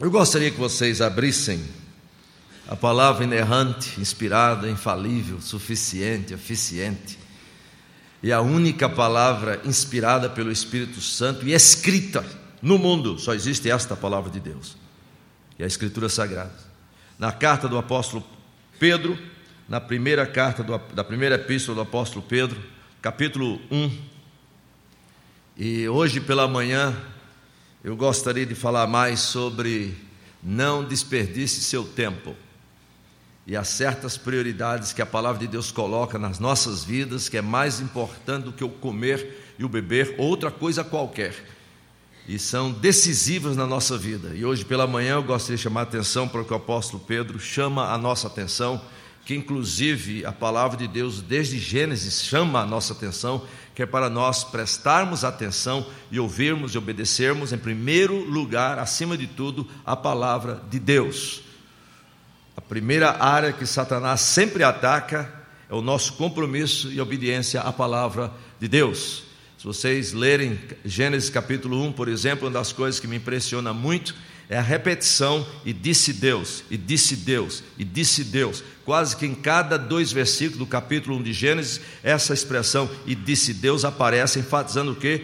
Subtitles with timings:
[0.00, 1.64] Eu gostaria que vocês abrissem
[2.66, 7.16] a palavra inerrante, inspirada, infalível, suficiente, eficiente,
[8.20, 12.24] e a única palavra inspirada pelo Espírito Santo e escrita
[12.60, 14.76] no mundo, só existe esta palavra de Deus,
[15.56, 16.58] e a Escritura Sagrada.
[17.16, 18.24] Na carta do apóstolo
[18.80, 19.16] Pedro,
[19.68, 22.60] na primeira carta do, da primeira epístola do apóstolo Pedro,
[23.00, 23.98] capítulo 1,
[25.56, 26.96] e hoje pela manhã
[27.84, 29.94] eu gostaria de falar mais sobre
[30.42, 32.34] não desperdice seu tempo.
[33.46, 37.42] E há certas prioridades que a palavra de Deus coloca nas nossas vidas, que é
[37.42, 41.34] mais importante do que o comer e o beber, outra coisa qualquer.
[42.26, 44.34] E são decisivas na nossa vida.
[44.34, 47.04] E hoje pela manhã eu gostaria de chamar a atenção para o que o apóstolo
[47.06, 48.80] Pedro chama a nossa atenção,
[49.26, 54.08] que inclusive a palavra de Deus desde Gênesis chama a nossa atenção, que é para
[54.08, 60.62] nós prestarmos atenção e ouvirmos e obedecermos, em primeiro lugar, acima de tudo, a palavra
[60.70, 61.42] de Deus.
[62.56, 65.32] A primeira área que Satanás sempre ataca
[65.68, 69.24] é o nosso compromisso e obediência à palavra de Deus.
[69.58, 74.14] Se vocês lerem Gênesis capítulo 1, por exemplo, uma das coisas que me impressiona muito
[74.48, 78.62] é a repetição e disse Deus, e disse Deus, e disse Deus.
[78.84, 83.54] Quase que em cada dois versículos do capítulo 1 de Gênesis, essa expressão e disse
[83.54, 85.22] Deus aparece enfatizando o que?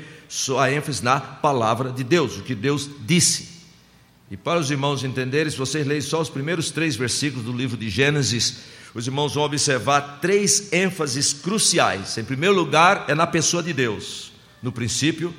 [0.58, 3.50] A ênfase na palavra de Deus, o que Deus disse.
[4.30, 7.76] E para os irmãos entenderem, se vocês lerem só os primeiros três versículos do livro
[7.76, 8.58] de Gênesis,
[8.94, 12.16] os irmãos vão observar três ênfases cruciais.
[12.16, 14.32] Em primeiro lugar, é na pessoa de Deus.
[14.62, 15.34] No princípio,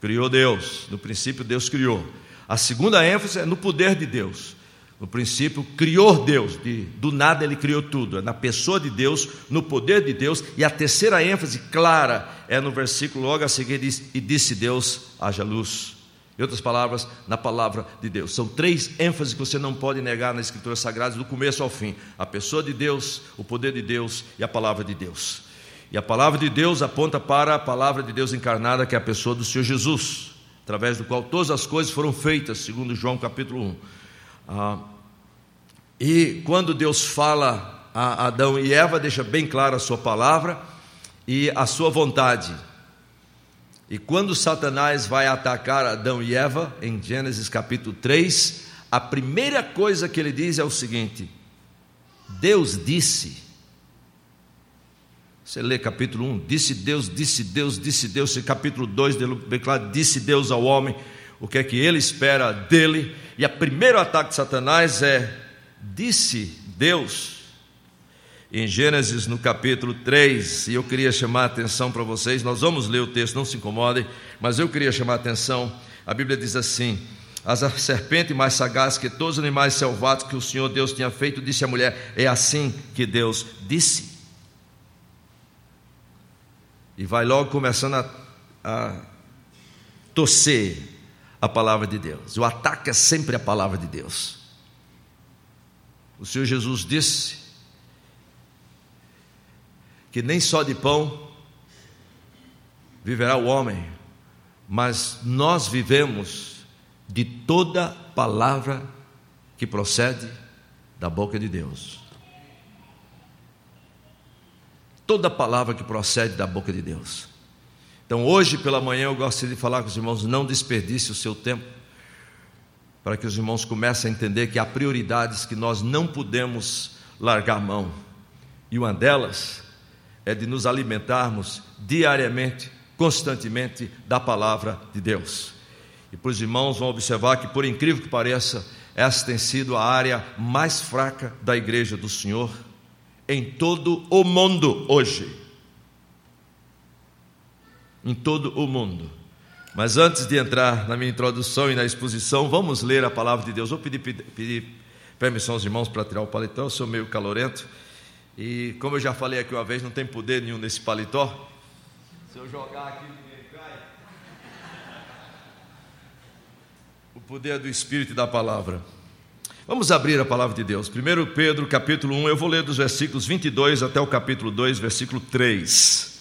[0.00, 0.86] criou Deus.
[0.88, 2.04] No princípio, Deus criou.
[2.52, 4.54] A segunda ênfase é no poder de Deus.
[5.00, 9.26] No princípio, criou Deus, de, do nada ele criou tudo, é na pessoa de Deus,
[9.48, 13.78] no poder de Deus, e a terceira ênfase clara é no versículo logo a seguir:
[13.78, 15.96] diz, e disse Deus, haja luz.
[16.38, 18.34] Em outras palavras, na palavra de Deus.
[18.34, 21.94] São três ênfases que você não pode negar na Escritura Sagrada, do começo ao fim:
[22.18, 25.44] a pessoa de Deus, o poder de Deus e a palavra de Deus.
[25.90, 29.00] E a palavra de Deus aponta para a palavra de Deus encarnada, que é a
[29.00, 30.31] pessoa do Senhor Jesus
[30.62, 33.76] através do qual todas as coisas foram feitas, segundo João capítulo 1.
[34.48, 34.78] Ah,
[35.98, 40.60] e quando Deus fala a Adão e Eva, deixa bem clara a sua palavra
[41.26, 42.54] e a sua vontade.
[43.90, 50.08] E quando Satanás vai atacar Adão e Eva, em Gênesis capítulo 3, a primeira coisa
[50.08, 51.28] que ele diz é o seguinte:
[52.40, 53.42] Deus disse,
[55.44, 59.16] você lê capítulo 1, disse Deus, disse Deus, disse Deus, capítulo 2,
[59.48, 60.94] bem claro, disse Deus ao homem
[61.40, 65.36] o que é que ele espera dele, e o primeiro ataque de Satanás é,
[65.82, 67.42] disse Deus,
[68.52, 72.86] em Gênesis no capítulo 3, e eu queria chamar a atenção para vocês, nós vamos
[72.86, 74.06] ler o texto, não se incomodem,
[74.40, 75.74] mas eu queria chamar a atenção,
[76.06, 76.98] a Bíblia diz assim:
[77.44, 81.40] a serpente mais sagaz que todos os animais selvagens que o Senhor Deus tinha feito,
[81.40, 84.11] disse à mulher: É assim que Deus disse.
[86.96, 88.10] E vai logo começando a,
[88.62, 89.00] a
[90.14, 90.90] torcer
[91.40, 92.36] a palavra de Deus.
[92.36, 94.38] O ataque é sempre a palavra de Deus.
[96.18, 97.38] O Senhor Jesus disse
[100.12, 101.30] que nem só de pão
[103.04, 103.90] viverá o homem,
[104.68, 106.64] mas nós vivemos
[107.08, 108.82] de toda palavra
[109.56, 110.30] que procede
[111.00, 112.01] da boca de Deus.
[115.12, 117.28] Toda palavra que procede da boca de Deus.
[118.06, 121.34] Então, hoje pela manhã, eu gostaria de falar com os irmãos: não desperdice o seu
[121.34, 121.62] tempo,
[123.04, 127.60] para que os irmãos comecem a entender que há prioridades que nós não podemos largar
[127.60, 127.92] mão,
[128.70, 129.62] e uma delas
[130.24, 135.52] é de nos alimentarmos diariamente, constantemente da palavra de Deus.
[136.10, 138.64] E para os irmãos vão observar que, por incrível que pareça,
[138.94, 142.50] essa tem sido a área mais fraca da igreja do Senhor
[143.32, 145.34] em todo o mundo hoje.
[148.04, 149.10] Em todo o mundo.
[149.74, 153.52] Mas antes de entrar na minha introdução e na exposição, vamos ler a palavra de
[153.52, 153.70] Deus.
[153.70, 154.82] Vou pedir, pedir, pedir
[155.18, 157.66] permissão aos irmãos para tirar o paletó, eu sou meio calorento.
[158.36, 161.48] E como eu já falei aqui uma vez, não tem poder nenhum nesse paletó.
[162.32, 163.78] Se eu jogar aqui, ninguém cai.
[167.14, 168.82] O poder do Espírito e da palavra.
[169.72, 170.90] Vamos abrir a palavra de Deus.
[170.90, 175.18] 1 Pedro, capítulo 1, eu vou ler dos versículos 22 até o capítulo 2, versículo
[175.18, 176.20] 3.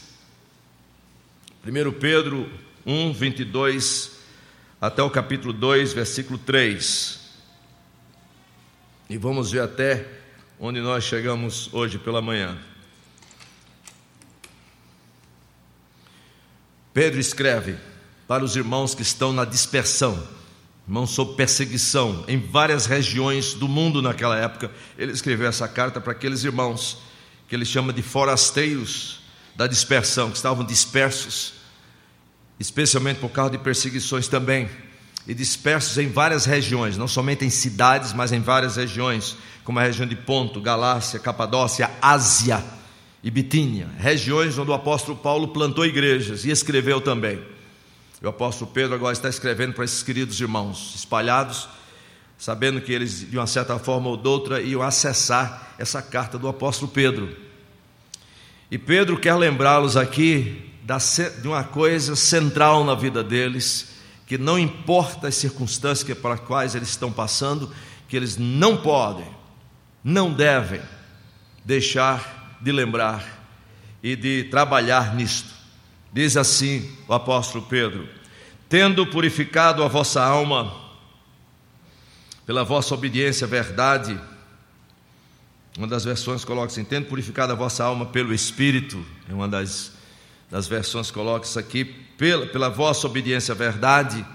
[1.68, 2.50] 1 Pedro
[2.86, 4.12] 1, 22
[4.80, 7.20] até o capítulo 2, versículo 3.
[9.10, 10.08] E vamos ver até
[10.58, 12.58] onde nós chegamos hoje pela manhã.
[16.94, 17.76] Pedro escreve
[18.30, 20.41] para os irmãos que estão na dispersão
[20.88, 24.72] irmão, sob perseguição em várias regiões do mundo naquela época.
[24.98, 26.98] Ele escreveu essa carta para aqueles irmãos
[27.48, 29.22] que ele chama de forasteiros
[29.56, 31.54] da dispersão, que estavam dispersos,
[32.60, 34.70] especialmente por causa de perseguições também,
[35.28, 39.84] e dispersos em várias regiões, não somente em cidades, mas em várias regiões, como a
[39.84, 42.64] região de Ponto, Galácia, Capadócia, Ásia
[43.24, 47.40] e Bitínia, regiões onde o apóstolo Paulo plantou igrejas e escreveu também.
[48.22, 51.68] O apóstolo Pedro agora está escrevendo para esses queridos irmãos espalhados
[52.42, 56.48] sabendo que eles, de uma certa forma ou de outra, iam acessar essa carta do
[56.48, 57.38] apóstolo Pedro.
[58.72, 60.72] E Pedro quer lembrá-los aqui
[61.40, 63.90] de uma coisa central na vida deles,
[64.26, 67.72] que não importa as circunstâncias para as quais eles estão passando,
[68.10, 69.28] que eles não podem,
[70.04, 70.82] não devem
[71.64, 73.24] deixar de lembrar
[74.02, 75.61] e de trabalhar nisto.
[76.14, 78.08] Diz assim o apóstolo Pedro:
[78.68, 80.82] Tendo purificado a vossa alma
[82.46, 84.20] pela vossa obediência à verdade.
[85.78, 89.06] Uma das versões coloca assim: tendo purificado a vossa alma pelo Espírito.
[89.30, 89.94] É uma das,
[90.50, 94.26] das versões coloca isso aqui, pela, pela vossa obediência à verdade,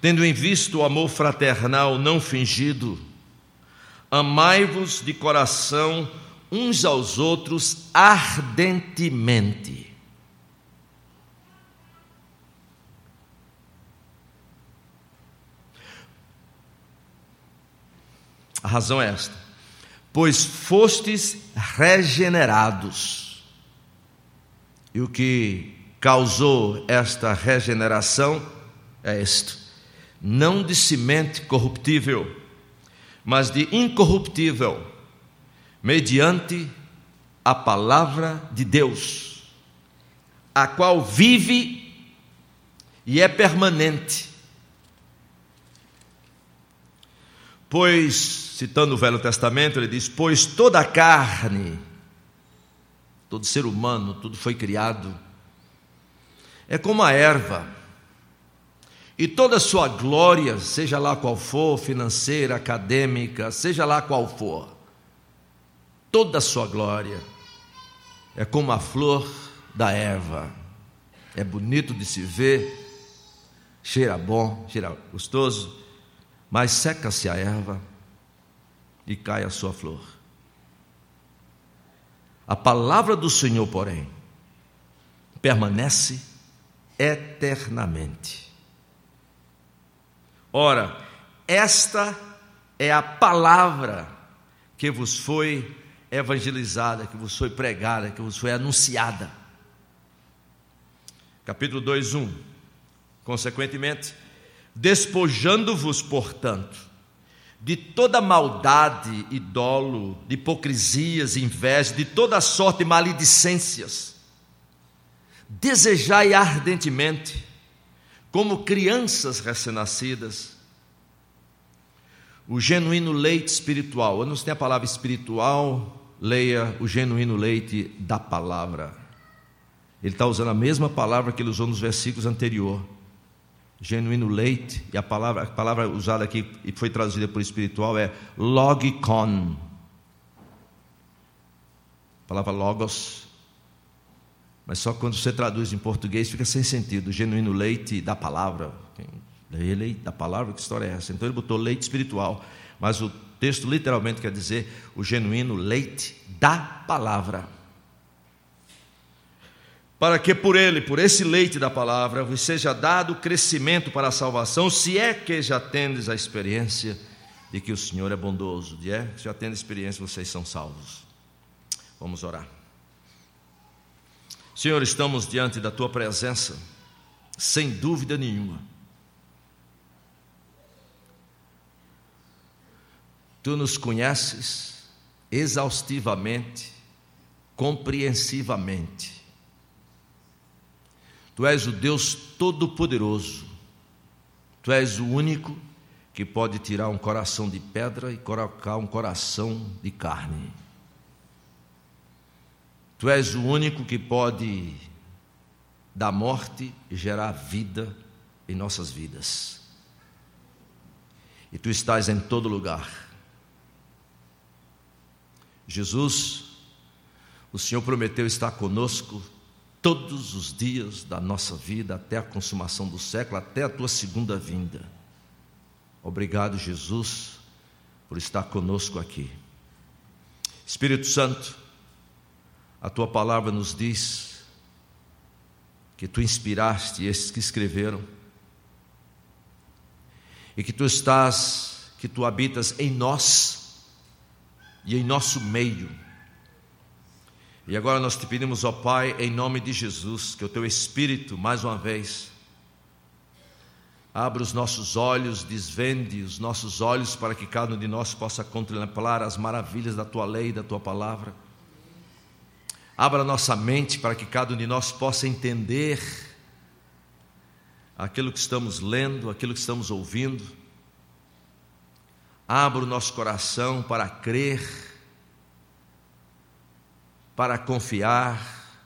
[0.00, 2.96] tendo em vista o amor fraternal não fingido,
[4.08, 6.08] amai-vos de coração
[6.52, 9.85] uns aos outros ardentemente
[18.66, 19.32] A razão é esta:
[20.12, 23.44] pois fostes regenerados.
[24.92, 28.44] E o que causou esta regeneração
[29.04, 29.56] é isto:
[30.20, 32.28] não de semente corruptível,
[33.24, 34.84] mas de incorruptível,
[35.80, 36.68] mediante
[37.44, 39.44] a palavra de Deus,
[40.52, 42.04] a qual vive
[43.06, 44.28] e é permanente.
[47.70, 51.78] Pois citando o Velho Testamento, ele diz: Pois toda a carne,
[53.28, 55.14] todo ser humano, tudo foi criado,
[56.66, 57.66] é como a erva,
[59.18, 64.74] e toda a sua glória, seja lá qual for, financeira, acadêmica, seja lá qual for,
[66.10, 67.20] toda a sua glória
[68.34, 69.30] é como a flor
[69.74, 70.50] da erva,
[71.34, 72.74] é bonito de se ver,
[73.82, 75.76] cheira bom, cheira gostoso,
[76.50, 77.78] mas seca-se a erva
[79.06, 80.00] e cai a sua flor.
[82.46, 84.08] A palavra do Senhor, porém,
[85.40, 86.20] permanece
[86.98, 88.52] eternamente.
[90.52, 90.96] Ora,
[91.46, 92.16] esta
[92.78, 94.08] é a palavra
[94.76, 95.76] que vos foi
[96.10, 99.30] evangelizada, que vos foi pregada, que vos foi anunciada.
[101.44, 102.34] Capítulo 2, 1.
[103.24, 104.14] Consequentemente,
[104.74, 106.85] despojando-vos, portanto,
[107.60, 114.16] de toda maldade e dolo, de hipocrisias, inveja, de toda sorte de maledicências.
[115.48, 117.44] Desejai ardentemente,
[118.30, 120.56] como crianças recém-nascidas,
[122.48, 124.20] o genuíno leite espiritual.
[124.20, 128.96] Eu não sei a palavra espiritual, leia o genuíno leite da palavra.
[130.02, 132.95] Ele está usando a mesma palavra que ele usou nos versículos anteriores
[133.80, 138.12] genuíno leite, e a palavra, a palavra usada aqui e foi traduzida por espiritual é
[138.36, 139.56] logikon.
[142.24, 143.26] A palavra logos.
[144.64, 147.12] Mas só quando você traduz em português fica sem sentido.
[147.12, 148.72] Genuíno leite da palavra.
[149.52, 151.12] Ele da palavra, que história é essa?
[151.12, 152.44] Então ele botou leite espiritual,
[152.80, 153.08] mas o
[153.38, 157.55] texto literalmente quer dizer o genuíno leite da palavra
[159.98, 164.12] para que por ele, por esse leite da palavra, vos seja dado crescimento para a
[164.12, 166.98] salvação, se é que já tendes a experiência
[167.50, 171.04] de que o Senhor é bondoso, de é que já tendo experiência, vocês são salvos.
[171.98, 172.46] Vamos orar.
[174.54, 176.58] Senhor, estamos diante da tua presença,
[177.38, 178.60] sem dúvida nenhuma.
[183.42, 184.74] Tu nos conheces
[185.30, 186.72] exaustivamente,
[187.54, 189.15] compreensivamente
[191.36, 193.44] Tu és o Deus Todo-Poderoso.
[194.62, 195.54] Tu és o único
[196.14, 200.50] que pode tirar um coração de pedra e colocar um coração de carne.
[202.96, 204.74] Tu és o único que pode
[205.94, 207.94] da morte gerar vida
[208.48, 209.60] em nossas vidas.
[211.52, 213.10] E tu estás em todo lugar.
[215.68, 216.44] Jesus,
[217.52, 219.22] o Senhor prometeu estar conosco
[219.86, 224.36] todos os dias da nossa vida até a consumação do século, até a tua segunda
[224.36, 224.84] vinda.
[226.02, 227.38] Obrigado, Jesus,
[228.08, 229.30] por estar conosco aqui.
[230.66, 231.56] Espírito Santo,
[232.82, 234.40] a tua palavra nos diz
[235.96, 238.02] que tu inspiraste esses que escreveram
[240.56, 243.84] e que tu estás, que tu habitas em nós
[244.84, 246.05] e em nosso meio.
[247.66, 251.36] E agora nós te pedimos, ó Pai, em nome de Jesus, que o teu Espírito,
[251.36, 252.30] mais uma vez,
[254.14, 258.44] abra os nossos olhos, desvende os nossos olhos para que cada um de nós possa
[258.44, 261.34] contemplar as maravilhas da tua lei, da tua palavra
[262.98, 266.00] Abra nossa mente para que cada um de nós possa entender
[267.96, 270.42] aquilo que estamos lendo, aquilo que estamos ouvindo.
[272.48, 274.62] Abra o nosso coração para crer,
[277.36, 278.80] para confiar,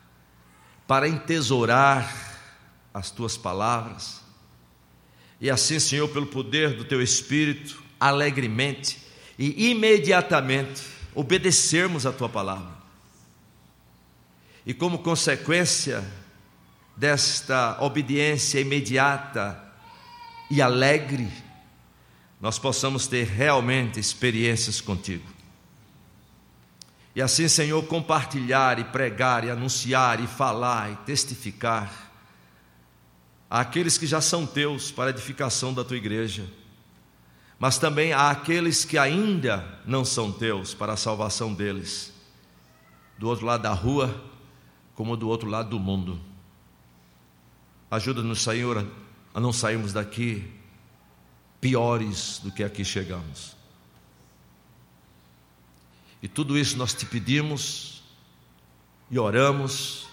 [0.85, 2.13] para entesourar
[2.93, 4.21] as tuas palavras.
[5.39, 8.99] E assim, Senhor, pelo poder do teu Espírito, alegremente
[9.39, 10.83] e imediatamente
[11.15, 12.81] obedecermos a tua palavra
[14.65, 16.03] e como consequência
[16.95, 19.61] desta obediência imediata
[20.49, 21.31] e alegre,
[22.39, 25.30] nós possamos ter realmente experiências contigo.
[27.15, 32.11] E assim, Senhor, compartilhar e pregar e anunciar e falar e testificar
[33.49, 36.47] àqueles que já são teus para edificação da tua igreja,
[37.59, 42.13] mas também àqueles que ainda não são teus para a salvação deles.
[43.17, 44.23] Do outro lado da rua,
[44.95, 46.19] como do outro lado do mundo.
[47.91, 48.87] Ajuda-nos, Senhor,
[49.33, 50.49] a não sairmos daqui
[51.59, 53.55] piores do que aqui chegamos.
[56.21, 58.03] E tudo isso nós te pedimos
[59.09, 60.07] e oramos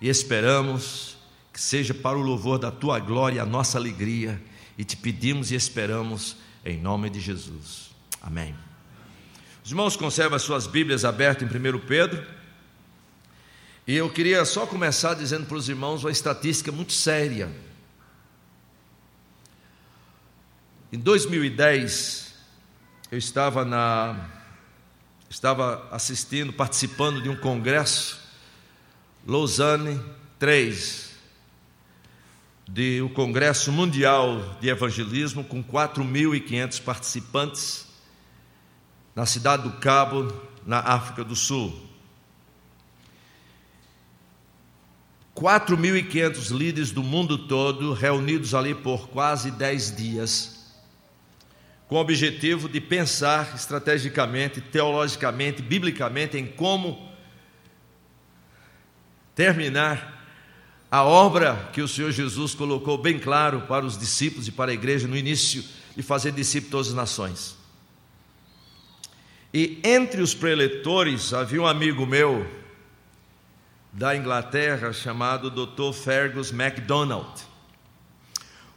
[0.00, 1.16] e esperamos
[1.52, 4.42] que seja para o louvor da tua glória a nossa alegria.
[4.76, 7.90] E te pedimos e esperamos em nome de Jesus.
[8.20, 8.54] Amém.
[9.64, 12.26] Os irmãos conservam as suas Bíblias abertas em 1 Pedro.
[13.86, 17.54] E eu queria só começar dizendo para os irmãos uma estatística muito séria.
[20.92, 22.34] Em 2010,
[23.12, 24.33] eu estava na
[25.34, 28.20] estava assistindo, participando de um congresso
[29.26, 30.00] Lausanne
[30.38, 31.10] 3,
[32.68, 37.86] de o um Congresso Mundial de Evangelismo com 4.500 participantes
[39.14, 40.32] na cidade do Cabo,
[40.64, 41.74] na África do Sul.
[45.34, 50.53] 4.500 líderes do mundo todo reunidos ali por quase 10 dias,
[51.88, 57.12] com o objetivo de pensar estrategicamente, teologicamente, biblicamente em como
[59.34, 60.14] terminar
[60.90, 64.74] a obra que o Senhor Jesus colocou bem claro para os discípulos e para a
[64.74, 65.64] igreja no início
[65.96, 67.56] de fazer discípulos todas as nações.
[69.52, 72.46] E entre os preletores havia um amigo meu,
[73.92, 75.92] da Inglaterra chamado Dr.
[75.92, 77.42] Fergus MacDonald.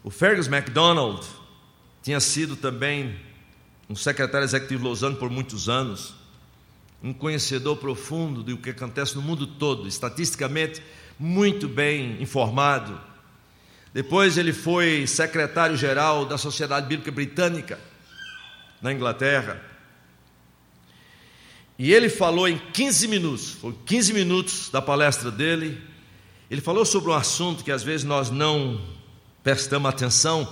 [0.04, 1.26] O Fergus MacDonald
[2.08, 3.20] tinha sido também
[3.90, 6.14] um secretário executivo de Lausanne por muitos anos,
[7.04, 10.82] um conhecedor profundo do que acontece no mundo todo, estatisticamente
[11.20, 12.98] muito bem informado.
[13.94, 17.78] Depois ele foi secretário-geral da Sociedade Bíblica Britânica
[18.82, 19.62] na Inglaterra.
[21.78, 25.78] E ele falou em 15 minutos, foi 15 minutos da palestra dele.
[26.50, 28.80] Ele falou sobre um assunto que às vezes nós não
[29.44, 30.48] prestamos atenção,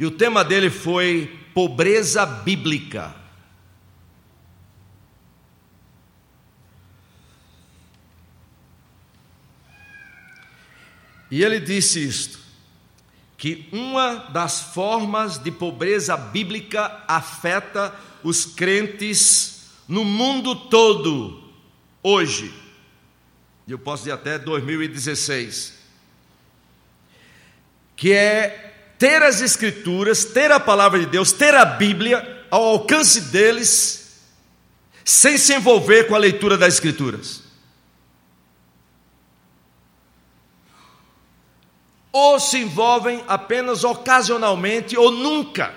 [0.00, 3.14] e o tema dele foi pobreza bíblica.
[11.30, 12.38] E ele disse isto:
[13.36, 21.44] que uma das formas de pobreza bíblica afeta os crentes no mundo todo,
[22.02, 22.54] hoje,
[23.68, 25.78] e eu posso dizer até 2016,
[27.94, 28.69] que é
[29.00, 34.20] ter as Escrituras, ter a palavra de Deus, ter a Bíblia ao alcance deles,
[35.02, 37.42] sem se envolver com a leitura das Escrituras.
[42.12, 45.74] Ou se envolvem apenas ocasionalmente ou nunca.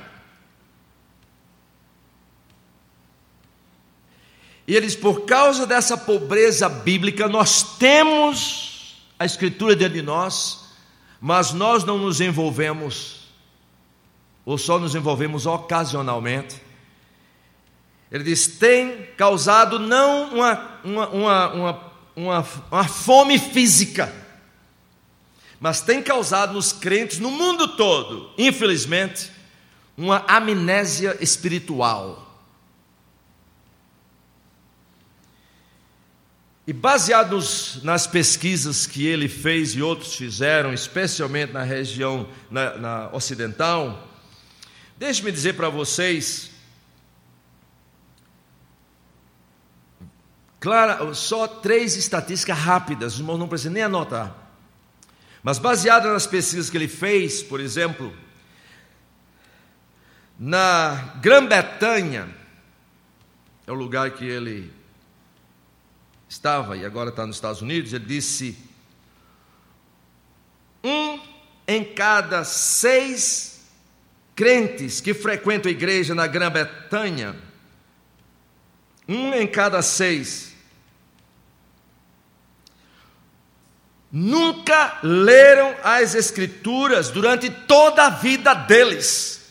[4.68, 10.63] E eles, por causa dessa pobreza bíblica, nós temos a Escritura dentro de nós,
[11.26, 13.30] mas nós não nos envolvemos,
[14.44, 16.62] ou só nos envolvemos ocasionalmente.
[18.12, 21.54] Ele diz: tem causado não uma, uma, uma,
[22.14, 24.14] uma, uma, fome física,
[25.62, 29.32] mas tem causado nos crentes no mundo todo, infelizmente,
[29.98, 32.23] uma amnésia espiritual.
[36.66, 43.10] E baseados nas pesquisas que ele fez e outros fizeram, especialmente na região na, na
[43.12, 44.08] ocidental,
[44.98, 46.52] deixe-me dizer para vocês,
[50.58, 54.34] claro, só três estatísticas rápidas, os irmãos não precisam nem anotar.
[55.44, 58.16] Mas baseado nas pesquisas que ele fez, por exemplo,
[60.40, 62.34] na Grã-Bretanha,
[63.68, 64.72] é o lugar que ele
[66.34, 68.58] estava e agora está nos Estados Unidos, ele disse:
[70.84, 71.20] um
[71.68, 73.62] em cada seis
[74.36, 77.36] crentes que frequentam a igreja na Grã-Bretanha,
[79.08, 80.56] um em cada seis,
[84.12, 89.42] nunca leram as Escrituras durante toda a vida deles.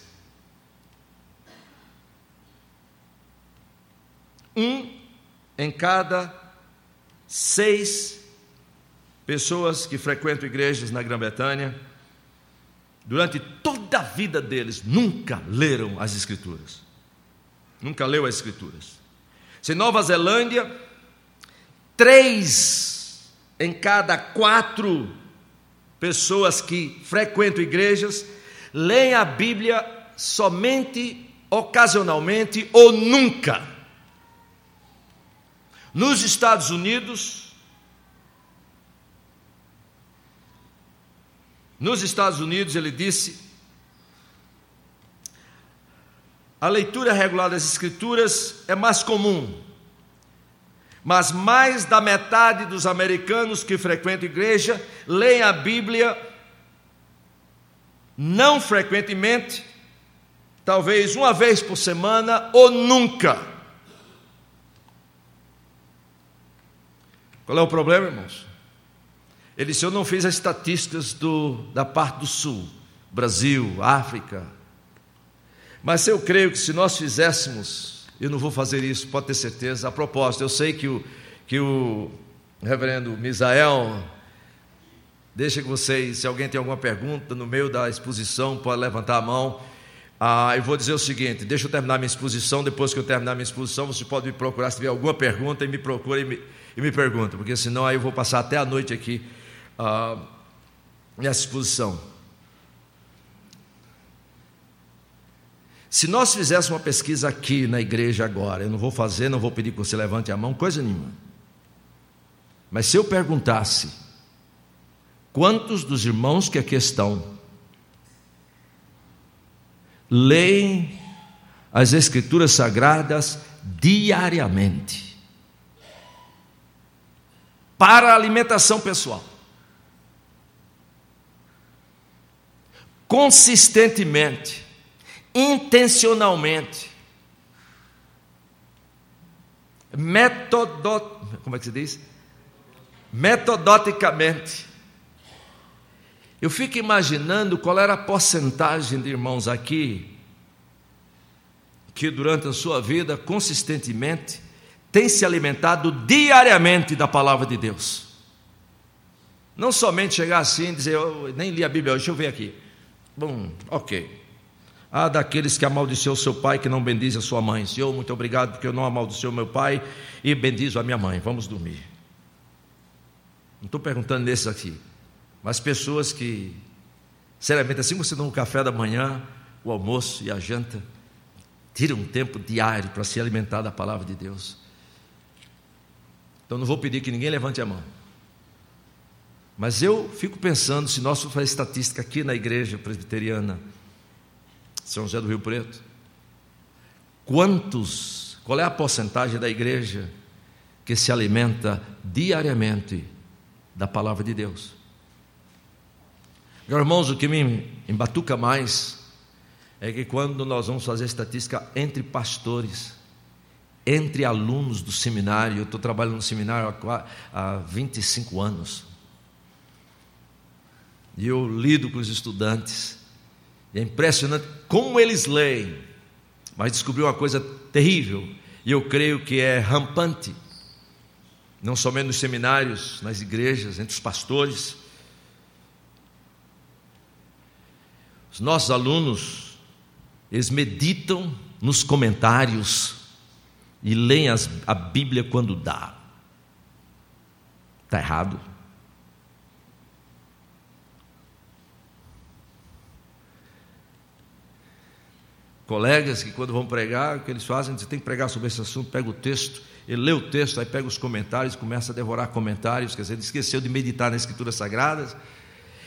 [4.54, 5.00] Um
[5.56, 6.41] em cada
[7.32, 8.20] seis
[9.24, 11.74] pessoas que frequentam igrejas na Grã-Bretanha,
[13.06, 16.82] durante toda a vida deles, nunca leram as Escrituras.
[17.80, 18.98] Nunca leu as Escrituras.
[19.62, 20.70] Se Nova Zelândia,
[21.96, 25.10] três em cada quatro
[25.98, 28.26] pessoas que frequentam igrejas
[28.74, 29.82] leem a Bíblia
[30.18, 33.71] somente ocasionalmente ou nunca.
[35.94, 37.52] Nos Estados Unidos,
[41.78, 43.38] nos Estados Unidos, ele disse:
[46.58, 49.62] a leitura regular das Escrituras é mais comum,
[51.04, 56.16] mas mais da metade dos americanos que frequentam igreja leem a Bíblia
[58.16, 59.64] não frequentemente,
[60.64, 63.51] talvez uma vez por semana ou nunca.
[67.46, 68.46] Qual é o problema, irmãos?
[69.56, 72.68] Ele disse: Eu não fiz as estatísticas do, da parte do sul,
[73.10, 74.46] Brasil, África.
[75.82, 79.88] Mas eu creio que se nós fizéssemos, eu não vou fazer isso, pode ter certeza.
[79.88, 81.04] A propósito, eu sei que o,
[81.46, 82.10] que o
[82.62, 84.00] reverendo Misael,
[85.34, 89.22] deixa que vocês, se alguém tem alguma pergunta no meio da exposição, pode levantar a
[89.22, 89.60] mão.
[90.20, 92.62] Ah, eu vou dizer o seguinte: deixa eu terminar minha exposição.
[92.62, 95.68] Depois que eu terminar minha exposição, você pode me procurar se tiver alguma pergunta e
[95.68, 96.40] me procure e me,
[96.76, 99.22] e me pergunta, porque senão aí eu vou passar até a noite aqui
[99.78, 100.20] uh,
[101.16, 102.00] nessa exposição.
[105.90, 109.50] Se nós fizéssemos uma pesquisa aqui na igreja agora, eu não vou fazer, não vou
[109.50, 111.12] pedir que você levante a mão, coisa nenhuma.
[112.70, 113.90] Mas se eu perguntasse,
[115.34, 117.22] quantos dos irmãos que aqui estão
[120.08, 120.98] leem
[121.70, 125.11] as Escrituras Sagradas diariamente?
[127.82, 129.24] Para a alimentação pessoal.
[133.08, 134.64] Consistentemente,
[135.34, 136.88] intencionalmente,
[139.98, 141.98] metodot, como é que se diz?
[143.12, 144.68] Metodoticamente.
[146.40, 150.16] Eu fico imaginando qual era a porcentagem de irmãos aqui
[151.92, 154.40] que durante a sua vida consistentemente
[154.92, 158.12] tem se alimentado diariamente da palavra de Deus.
[159.56, 162.54] Não somente chegar assim e dizer, eu nem li a Bíblia deixa eu ver aqui.
[163.16, 164.20] Bom, ok.
[164.90, 167.64] Ah, daqueles que amaldiçoou seu pai que não bendiz a sua mãe.
[167.64, 169.82] Senhor, muito obrigado porque eu não amaldiçoo meu pai
[170.22, 171.18] e bendizo a minha mãe.
[171.18, 171.82] Vamos dormir.
[173.60, 174.76] Não estou perguntando nesses aqui,
[175.42, 176.54] mas pessoas que,
[177.38, 179.22] seriamente, assim você dá um café da manhã,
[179.64, 180.82] o almoço e a janta,
[181.72, 184.61] tira um tempo diário para se alimentar da palavra de Deus.
[186.52, 187.82] Então não vou pedir que ninguém levante a mão.
[189.56, 193.58] Mas eu fico pensando, se nós fazer estatística aqui na igreja presbiteriana,
[194.84, 195.82] São José do Rio Preto,
[197.24, 200.10] quantos, qual é a porcentagem da igreja
[200.84, 203.02] que se alimenta diariamente
[203.74, 204.74] da palavra de Deus?
[206.68, 208.98] Meus irmãos, o que me embatuca mais
[209.80, 212.92] é que quando nós vamos fazer estatística entre pastores,
[213.86, 218.84] entre alunos do seminário, eu estou trabalhando no seminário há, há 25 anos,
[221.16, 222.98] e eu lido com os estudantes,
[223.74, 225.76] e é impressionante como eles leem,
[226.56, 227.40] mas descobri uma coisa
[227.72, 228.26] terrível,
[228.64, 230.34] e eu creio que é rampante,
[231.62, 234.76] não somente nos seminários, nas igrejas, entre os pastores.
[238.32, 239.52] Os nossos alunos
[240.32, 243.01] eles meditam nos comentários
[243.82, 245.96] e leem as, a Bíblia quando dá.
[247.84, 248.40] Está errado.
[255.66, 257.76] Colegas que quando vão pregar, o que eles fazem?
[257.76, 260.66] Você tem que pregar sobre esse assunto, pega o texto, ele lê o texto, aí
[260.66, 264.54] pega os comentários, começa a devorar comentários, quer dizer, ele esqueceu de meditar nas Escrituras
[264.54, 265.16] Sagradas,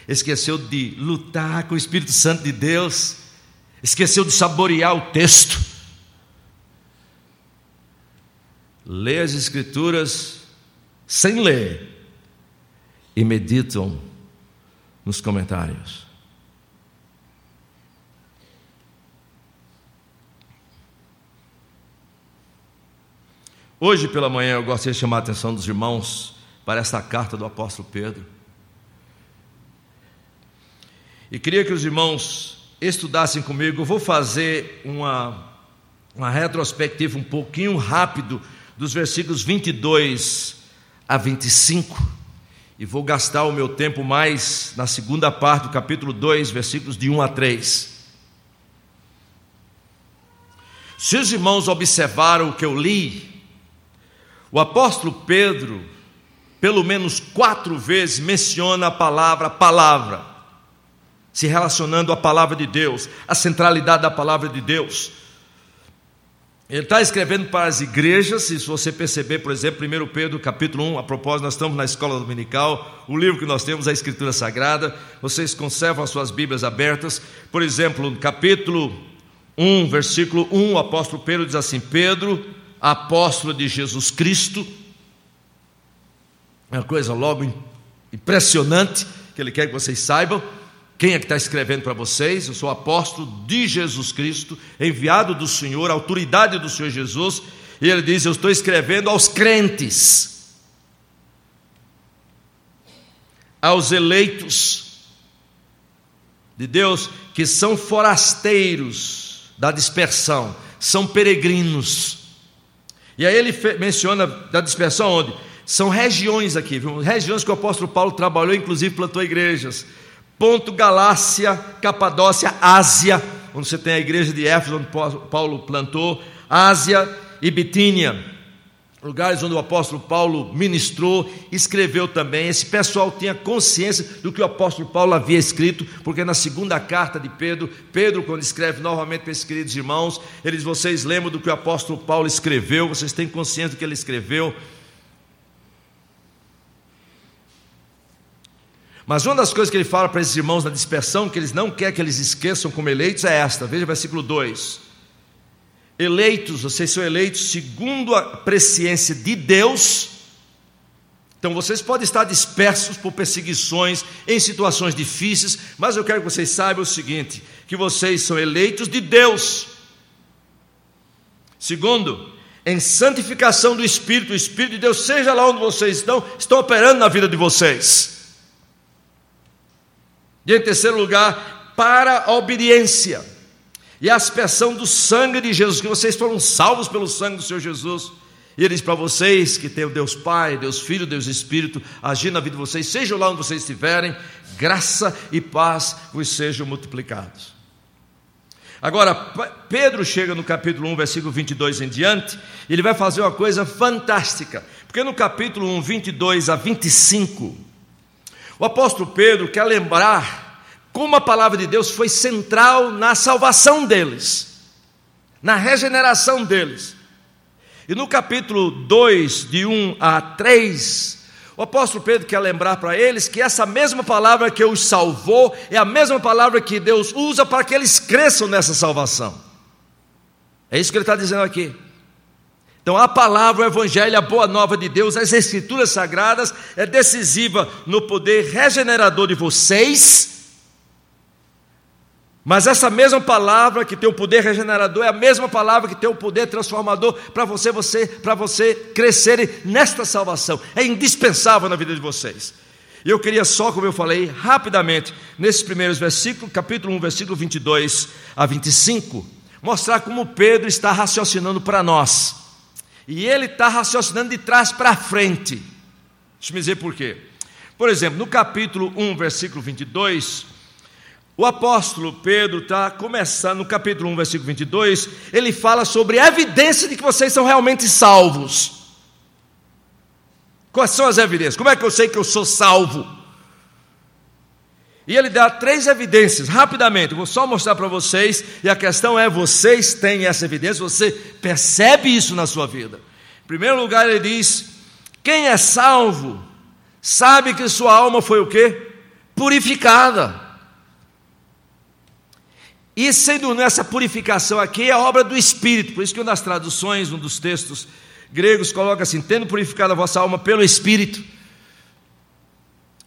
[0.08, 3.18] esqueceu de lutar com o Espírito Santo de Deus,
[3.84, 5.75] esqueceu de saborear o texto.
[8.86, 10.42] Lê as Escrituras
[11.08, 11.90] sem ler
[13.16, 14.00] e meditam
[15.04, 16.06] nos comentários.
[23.80, 27.46] Hoje pela manhã eu gostaria de chamar a atenção dos irmãos para esta carta do
[27.46, 28.26] apóstolo Pedro.
[31.32, 33.82] E queria que os irmãos estudassem comigo.
[33.82, 35.54] Eu vou fazer uma,
[36.16, 38.42] uma retrospectiva um pouquinho rápido
[38.78, 40.58] dos versículos 22
[41.08, 42.16] a 25.
[42.78, 47.10] E vou gastar o meu tempo mais na segunda parte do capítulo 2, versículos de
[47.10, 47.96] 1 a 3.
[50.98, 53.44] Se os irmãos observaram o que eu li,
[54.52, 55.84] o apóstolo Pedro,
[56.60, 60.36] pelo menos quatro vezes, menciona a palavra palavra
[61.36, 65.12] se relacionando à palavra de Deus, à centralidade da palavra de Deus.
[66.68, 70.98] Ele está escrevendo para as igrejas, se você perceber, por exemplo, 1 Pedro capítulo 1,
[70.98, 74.34] a propósito, nós estamos na escola dominical, o livro que nós temos é a Escritura
[74.34, 79.00] Sagrada, vocês conservam as suas Bíblias abertas, por exemplo, no capítulo
[79.56, 82.44] 1, versículo 1, o apóstolo Pedro diz assim: Pedro,
[82.82, 84.66] apóstolo de Jesus Cristo,
[86.72, 87.54] é uma coisa logo
[88.12, 90.42] impressionante que ele quer que vocês saibam.
[90.98, 92.48] Quem é que está escrevendo para vocês?
[92.48, 97.42] Eu sou apóstolo de Jesus Cristo, enviado do Senhor, autoridade do Senhor Jesus,
[97.82, 100.56] e ele diz: Eu estou escrevendo aos crentes,
[103.62, 104.86] aos eleitos
[106.58, 112.20] de Deus, que são forasteiros da dispersão, são peregrinos.
[113.18, 115.34] E aí ele menciona da dispersão onde?
[115.66, 117.00] São regiões aqui, viu?
[117.00, 119.86] regiões que o apóstolo Paulo trabalhou, inclusive plantou igrejas.
[120.38, 123.22] Ponto Galácia, Capadócia, Ásia,
[123.54, 124.88] onde você tem a igreja de Éfeso, onde
[125.30, 127.08] Paulo plantou, Ásia
[127.42, 128.36] e Bitínia,
[129.02, 132.48] lugares onde o apóstolo Paulo ministrou, escreveu também.
[132.48, 137.20] Esse pessoal tinha consciência do que o apóstolo Paulo havia escrito, porque na segunda carta
[137.20, 141.50] de Pedro, Pedro, quando escreve novamente para esses queridos irmãos, eles, vocês lembram do que
[141.50, 144.54] o apóstolo Paulo escreveu, vocês têm consciência do que ele escreveu.
[149.06, 151.70] Mas uma das coisas que ele fala para esses irmãos na dispersão, que eles não
[151.70, 153.68] quer que eles esqueçam como eleitos, é esta.
[153.68, 154.80] Veja o versículo 2.
[155.98, 160.10] Eleitos, vocês são eleitos segundo a presciência de Deus.
[161.38, 166.50] Então vocês podem estar dispersos por perseguições em situações difíceis, mas eu quero que vocês
[166.50, 169.68] saibam o seguinte: que vocês são eleitos de Deus.
[171.60, 172.34] Segundo,
[172.66, 177.00] em santificação do Espírito, o Espírito de Deus, seja lá onde vocês estão, estão operando
[177.00, 178.15] na vida de vocês.
[180.46, 183.24] E em terceiro lugar, para a obediência
[184.00, 187.60] e a aspersão do sangue de Jesus, que vocês foram salvos pelo sangue do Senhor
[187.60, 188.12] Jesus.
[188.58, 192.34] E ele diz para vocês que tem o Deus Pai, Deus Filho, Deus Espírito agindo
[192.34, 194.16] na vida de vocês, sejam lá onde vocês estiverem,
[194.58, 197.54] graça e paz vos sejam multiplicados.
[198.82, 199.16] Agora,
[199.68, 202.38] Pedro chega no capítulo 1, versículo 22 em diante,
[202.70, 207.65] e ele vai fazer uma coisa fantástica, porque no capítulo 1, 22 a 25,
[208.58, 210.64] o apóstolo Pedro quer lembrar
[210.94, 214.62] como a palavra de Deus foi central na salvação deles,
[215.42, 216.96] na regeneração deles.
[217.88, 221.26] E no capítulo 2, de 1 a 3,
[221.58, 225.78] o apóstolo Pedro quer lembrar para eles que essa mesma palavra que os salvou é
[225.78, 229.40] a mesma palavra que Deus usa para que eles cresçam nessa salvação.
[230.72, 231.76] É isso que ele está dizendo aqui.
[232.86, 237.68] Então, a palavra, o evangelho, a boa nova de Deus, as escrituras sagradas é decisiva
[237.84, 240.52] no poder regenerador de vocês.
[242.44, 246.08] Mas essa mesma palavra que tem o poder regenerador é a mesma palavra que tem
[246.08, 250.62] o poder transformador para você, você, para você crescerem nesta salvação.
[250.76, 252.54] É indispensável na vida de vocês.
[253.04, 258.10] E eu queria só, como eu falei, rapidamente, nesses primeiros versículos, capítulo 1, versículo 22
[258.36, 259.26] a 25,
[259.60, 262.45] mostrar como Pedro está raciocinando para nós.
[263.08, 265.56] E ele está raciocinando de trás para frente.
[266.40, 267.18] Deixa eu dizer por quê.
[267.78, 270.46] Por exemplo, no capítulo 1, versículo 22,
[271.38, 276.88] O apóstolo Pedro está começando no capítulo 1, versículo 22, ele fala sobre a evidência
[276.88, 278.86] de que vocês são realmente salvos.
[280.72, 281.58] Quais são as evidências?
[281.58, 283.06] Como é que eu sei que eu sou salvo?
[285.08, 289.30] E ele dá três evidências, rapidamente, vou só mostrar para vocês, e a questão é:
[289.30, 293.00] vocês têm essa evidência, você percebe isso na sua vida.
[293.44, 294.66] Em primeiro lugar, ele diz:
[295.24, 296.44] quem é salvo,
[297.02, 298.94] sabe que sua alma foi o quê?
[299.36, 300.44] Purificada.
[302.96, 307.12] E sendo nessa purificação aqui, é obra do Espírito, por isso que uma das traduções,
[307.12, 307.88] um dos textos
[308.32, 311.35] gregos, coloca assim: tendo purificado a vossa alma pelo Espírito.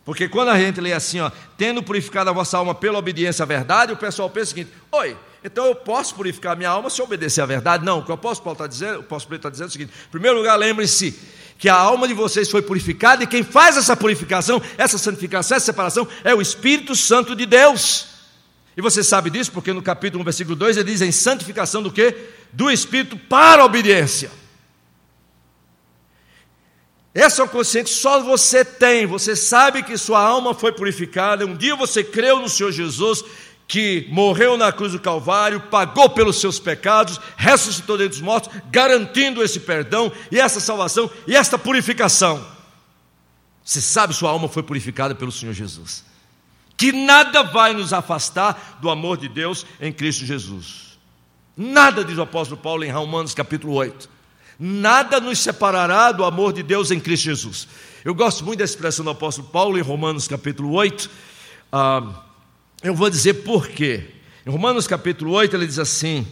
[0.09, 3.47] Porque quando a gente lê assim, ó, tendo purificado a vossa alma pela obediência à
[3.47, 7.05] verdade, o pessoal pensa o seguinte: oi, então eu posso purificar minha alma se eu
[7.05, 7.85] obedecer à verdade?
[7.85, 9.73] Não, o que o apóstolo Paulo está dizendo, o apóstolo Pedro está dizendo é o
[9.73, 11.15] seguinte: em primeiro lugar, lembre-se
[11.59, 15.67] que a alma de vocês foi purificada, e quem faz essa purificação, essa santificação, essa
[15.67, 18.07] separação, é o Espírito Santo de Deus.
[18.79, 21.93] E você sabe disso porque no capítulo 1, versículo 2, ele diz em santificação do
[21.93, 22.17] que?
[22.51, 24.31] Do Espírito para a obediência.
[27.19, 29.07] Essa é consciência só você tem.
[29.07, 31.45] Você sabe que sua alma foi purificada.
[31.45, 33.25] Um dia você creu no Senhor Jesus,
[33.67, 39.43] que morreu na cruz do Calvário, pagou pelos seus pecados, ressuscitou dentre os mortos, garantindo
[39.43, 42.47] esse perdão e essa salvação e esta purificação.
[43.65, 46.07] Você sabe sua alma foi purificada pelo Senhor Jesus
[46.79, 50.97] que nada vai nos afastar do amor de Deus em Cristo Jesus.
[51.57, 54.18] Nada, diz o apóstolo Paulo em Romanos capítulo 8.
[54.59, 57.69] Nada nos separará do amor de Deus em Cristo Jesus.
[58.05, 61.09] Eu gosto muito da expressão do apóstolo Paulo em Romanos capítulo 8.
[61.71, 62.25] Ah,
[62.83, 64.15] eu vou dizer por quê.
[64.45, 66.27] Em Romanos capítulo 8 ele diz assim: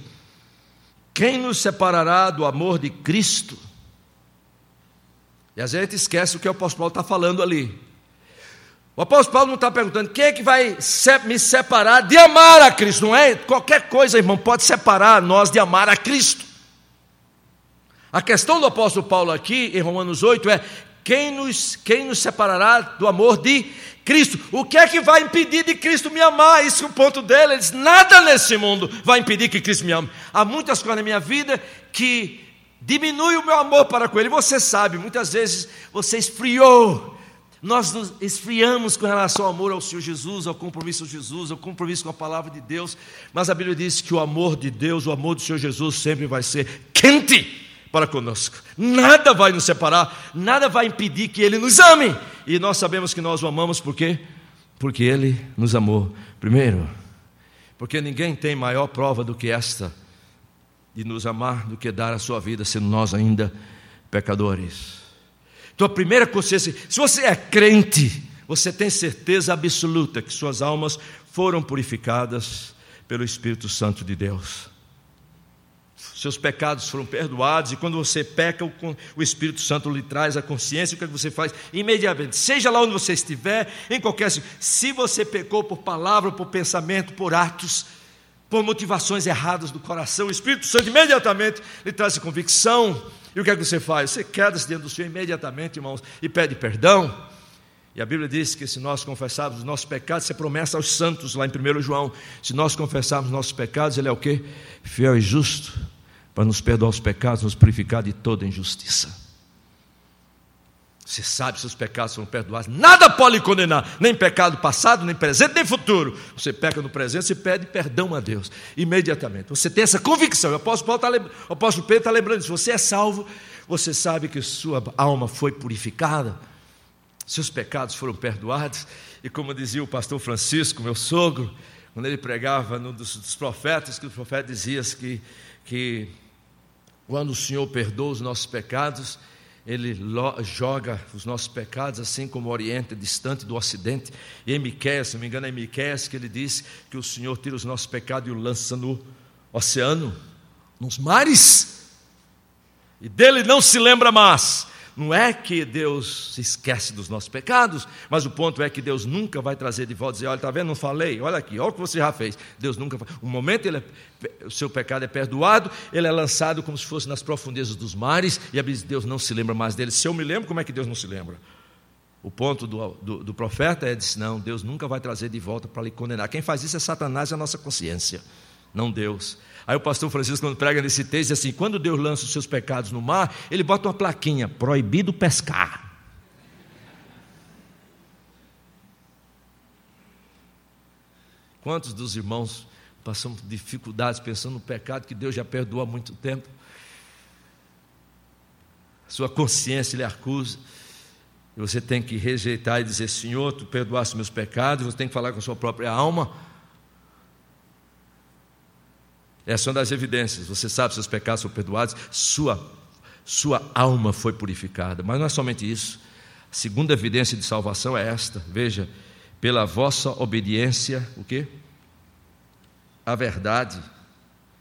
[1.15, 3.57] Quem nos separará do amor de Cristo?
[5.57, 7.79] E a gente esquece o que o apóstolo Paulo está falando ali.
[8.97, 10.77] O apóstolo Paulo não está perguntando quem é que vai
[11.25, 13.35] me separar de amar a Cristo, não é?
[13.35, 16.45] Qualquer coisa, irmão, pode separar nós de amar a Cristo.
[18.12, 20.64] A questão do apóstolo Paulo aqui, em Romanos 8, é
[21.05, 23.64] quem nos, quem nos separará do amor de
[24.05, 24.38] Cristo?
[24.51, 26.64] O que é que vai impedir de Cristo me amar?
[26.66, 27.53] Isso é o ponto dele.
[27.53, 30.11] Ele diz: nada nesse mundo vai impedir que Cristo me ame.
[30.33, 32.40] Há muitas coisas na minha vida que
[32.81, 34.29] diminui o meu amor para com Ele.
[34.29, 37.16] Você sabe, muitas vezes você esfriou
[37.62, 41.57] nós nos esfriamos com relação ao amor ao Senhor Jesus, ao compromisso com Jesus, ao
[41.57, 42.97] compromisso com a palavra de Deus,
[43.33, 46.27] mas a Bíblia diz que o amor de Deus, o amor do Senhor Jesus sempre
[46.27, 48.57] vai ser quente para conosco.
[48.77, 52.14] Nada vai nos separar, nada vai impedir que Ele nos ame.
[52.46, 54.18] E nós sabemos que nós o amamos por quê?
[54.79, 56.88] Porque Ele nos amou primeiro.
[57.79, 59.92] Porque ninguém tem maior prova do que esta
[60.96, 63.53] de nos amar do que dar a sua vida, sendo nós ainda
[64.11, 64.94] pecadores.
[65.75, 70.99] Então, a primeira consciência, se você é crente, você tem certeza absoluta que suas almas
[71.31, 72.75] foram purificadas
[73.07, 74.70] pelo Espírito Santo de Deus.
[76.27, 78.65] Seus pecados foram perdoados, e quando você peca,
[79.15, 81.55] o Espírito Santo lhe traz a consciência, o que, é que você faz?
[81.73, 84.29] Imediatamente, seja lá onde você estiver, em qualquer.
[84.59, 87.87] Se você pecou por palavra, por pensamento, por atos,
[88.51, 93.01] por motivações erradas do coração, o Espírito Santo imediatamente lhe traz a convicção
[93.37, 94.11] e o que é que você faz?
[94.11, 97.15] Você queda-se diante do Senhor imediatamente, irmãos, e pede perdão.
[97.95, 100.91] E a Bíblia diz que se nós confessarmos os nossos pecados, isso é promessa aos
[100.91, 102.11] santos, lá em 1 João.
[102.43, 104.45] Se nós confessarmos nossos pecados, Ele é o que?
[104.83, 105.79] Fiel e justo,
[106.37, 109.25] para nos perdoar os pecados, nos purificar de toda injustiça.
[111.03, 112.68] Você sabe seus pecados são perdoados.
[112.68, 116.14] Nada pode condenar, nem pecado passado, nem presente, nem futuro.
[116.37, 119.49] Você peca no presente, você pede perdão a Deus imediatamente.
[119.49, 120.53] Você tem essa convicção.
[120.53, 122.55] O apóstolo, Paulo tá, o apóstolo Pedro está lembrando disso.
[122.55, 123.27] Você é salvo,
[123.66, 126.38] você sabe que sua alma foi purificada,
[127.25, 128.87] seus pecados foram perdoados.
[129.25, 131.51] E como dizia o pastor Francisco, meu sogro,
[131.94, 135.22] quando ele pregava num dos, dos profetas, que o profeta dizia que,
[135.64, 136.11] que
[137.07, 139.19] quando o Senhor perdoa os nossos pecados,
[139.66, 139.99] ele
[140.42, 144.12] joga os nossos pecados, assim como o Oriente é distante do Ocidente.
[144.47, 147.37] E em Miqueias, se não me engano, é Miqueias que ele diz que o Senhor
[147.38, 149.05] tira os nossos pecados e o lança no
[149.53, 150.14] oceano,
[150.79, 151.90] nos mares.
[153.01, 154.69] E dele não se lembra mais.
[154.96, 159.04] Não é que Deus se esquece dos nossos pecados, mas o ponto é que Deus
[159.04, 160.68] nunca vai trazer de volta e dizer: olha, está vendo?
[160.68, 162.38] Não falei, olha aqui, olha o que você já fez.
[162.59, 163.06] Deus nunca vai.
[163.20, 167.06] O momento ele é, o seu pecado é perdoado, ele é lançado como se fosse
[167.06, 169.90] nas profundezas dos mares, e a Bíblia diz: Deus não se lembra mais dele.
[169.90, 171.37] Se eu me lembro, como é que Deus não se lembra?
[172.22, 175.68] O ponto do, do, do profeta é: diz, não, Deus nunca vai trazer de volta
[175.68, 176.26] para lhe condenar.
[176.30, 178.22] Quem faz isso é Satanás e a nossa consciência,
[178.72, 179.37] não Deus.
[179.66, 182.46] Aí o pastor Francisco, quando prega nesse texto, diz assim: quando Deus lança os seus
[182.46, 185.85] pecados no mar, ele bota uma plaquinha: proibido pescar.
[191.62, 192.64] Quantos dos irmãos
[193.02, 196.48] passam dificuldades pensando no pecado que Deus já perdoou há muito tempo?
[199.09, 200.59] Sua consciência lhe acusa.
[201.57, 204.87] E você tem que rejeitar e dizer: Senhor, tu perdoaste meus pecados.
[204.87, 206.33] Você tem que falar com a sua própria alma.
[209.46, 210.48] Essa é uma das evidências.
[210.48, 212.61] Você sabe se seus pecados são perdoados, sua,
[213.24, 215.04] sua alma foi purificada.
[215.04, 216.00] Mas não é somente isso.
[216.50, 218.42] A segunda evidência de salvação é esta.
[218.48, 218.88] Veja,
[219.40, 221.46] pela vossa obediência, o quê?
[223.04, 223.80] A verdade.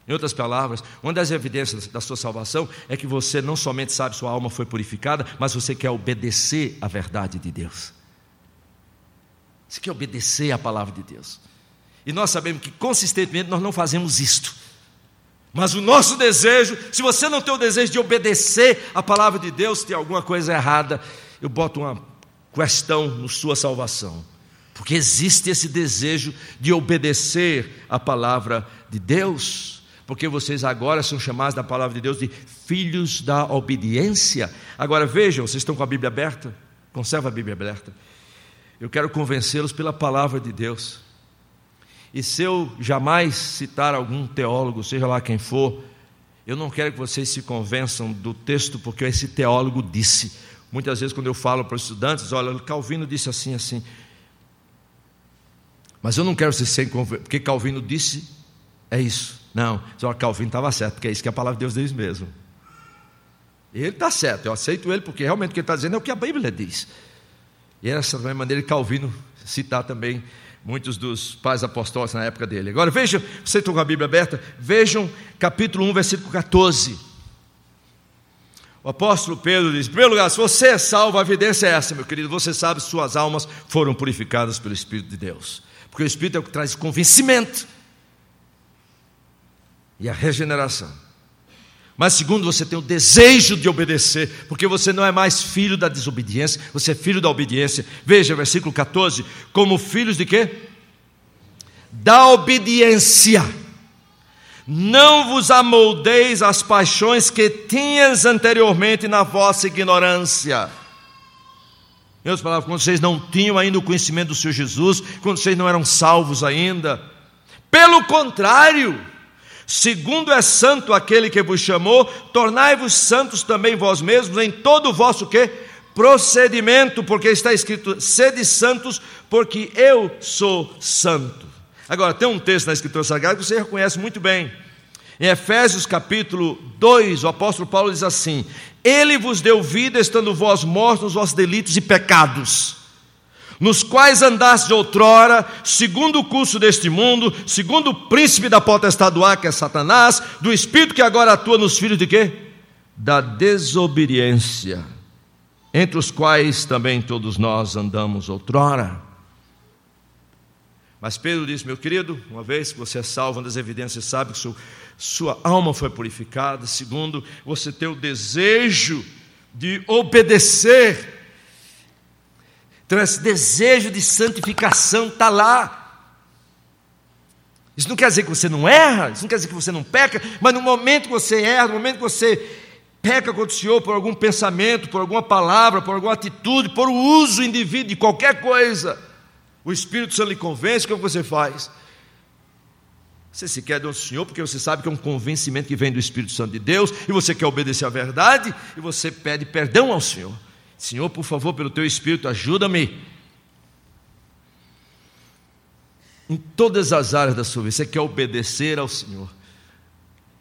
[0.07, 4.15] Em outras palavras, uma das evidências da sua salvação é que você não somente sabe
[4.15, 7.91] sua alma foi purificada, mas você quer obedecer à verdade de Deus.
[9.67, 11.39] Você quer obedecer à palavra de Deus.
[12.05, 14.55] E nós sabemos que consistentemente nós não fazemos isto.
[15.55, 19.49] Mas o nosso desejo, se você não tem o desejo de obedecer à palavra de
[19.49, 21.01] Deus, tem alguma coisa errada,
[21.41, 21.99] eu boto uma
[22.53, 24.23] questão na sua salvação.
[24.73, 31.55] Porque existe esse desejo de obedecer à palavra de Deus porque vocês agora são chamados
[31.55, 34.53] da palavra de Deus de filhos da obediência.
[34.77, 36.53] Agora vejam, vocês estão com a Bíblia aberta?
[36.93, 37.91] Conserva a Bíblia aberta.
[38.79, 40.99] Eu quero convencê-los pela palavra de Deus.
[42.15, 45.83] E se eu jamais citar algum teólogo, seja lá quem for,
[46.47, 50.31] eu não quero que vocês se convençam do texto porque esse teólogo disse.
[50.71, 53.83] Muitas vezes, quando eu falo para os estudantes, olha, Calvino disse assim, assim.
[56.01, 58.29] Mas eu não quero ser sem porque Calvino disse
[58.89, 59.41] é isso.
[59.53, 62.29] Não, só Calvino estava certo, porque é isso que a palavra de Deus diz mesmo.
[63.73, 66.01] Ele está certo, eu aceito ele, porque realmente o que ele está dizendo é o
[66.01, 66.87] que a Bíblia diz.
[67.83, 70.23] E essa também maneira de Calvino citar também
[70.65, 72.71] muitos dos pais apostólicos na época dele.
[72.71, 76.97] Agora vejam, você está com a Bíblia aberta, vejam capítulo 1, versículo 14.
[78.83, 81.93] O apóstolo Pedro diz: em primeiro lugar, se você é salvo, a evidência é essa,
[81.93, 85.61] meu querido, você sabe que suas almas foram purificadas pelo Espírito de Deus.
[85.91, 87.67] Porque o Espírito é o que traz convencimento
[89.99, 91.04] e a regeneração.
[91.97, 95.87] Mas segundo, você tem o desejo de obedecer, porque você não é mais filho da
[95.87, 97.85] desobediência, você é filho da obediência.
[98.05, 100.49] Veja, versículo 14, como filhos de quê?
[101.91, 103.43] Da obediência.
[104.67, 110.69] Não vos amoldeis às paixões que tinhas anteriormente na vossa ignorância.
[112.25, 115.69] Outras palavras, quando vocês não tinham ainda o conhecimento do Senhor Jesus, quando vocês não
[115.69, 116.99] eram salvos ainda.
[117.69, 118.99] Pelo contrário,
[119.67, 124.93] Segundo é santo aquele que vos chamou, tornai-vos santos também vós mesmos em todo o
[124.93, 125.49] vosso quê?
[125.95, 131.47] procedimento, porque está escrito: sede santos, porque eu sou santo.
[131.87, 134.51] Agora, tem um texto na Escritura Sagrada que você reconhece muito bem.
[135.19, 138.45] Em Efésios capítulo 2, o apóstolo Paulo diz assim:
[138.83, 142.84] Ele vos deu vida, estando vós mortos nos vossos delitos e pecados
[143.59, 149.23] nos quais andaste outrora, segundo o curso deste mundo, segundo o príncipe da potestade do
[149.23, 152.31] ar, que é Satanás, do espírito que agora atua nos filhos de quê?
[152.95, 154.85] Da desobediência,
[155.73, 159.01] entre os quais também todos nós andamos outrora.
[161.05, 164.31] Mas Pedro disse, meu querido, uma vez que você é salvo, uma das evidências sabe
[164.31, 164.55] que sua,
[164.97, 166.65] sua alma foi purificada.
[166.65, 169.05] Segundo, você tem o desejo
[169.53, 171.14] de obedecer
[172.85, 175.81] então, esse desejo de santificação está lá.
[177.75, 179.83] Isso não quer dizer que você não erra, isso não quer dizer que você não
[179.83, 182.37] peca, mas no momento que você erra, no momento que você
[183.01, 186.93] peca contra o Senhor por algum pensamento, por alguma palavra, por alguma atitude, por o
[186.93, 188.97] uso indivíduo de qualquer coisa,
[189.63, 191.69] o Espírito Santo lhe convence, o que você faz?
[193.31, 195.99] Você se quer do Senhor porque você sabe que é um convencimento que vem do
[195.99, 199.99] Espírito Santo de Deus e você quer obedecer à verdade e você pede perdão ao
[199.99, 200.31] Senhor.
[200.77, 203.01] Senhor, por favor, pelo teu Espírito, ajuda-me.
[206.29, 209.31] Em todas as áreas da sua vida, você quer obedecer ao Senhor,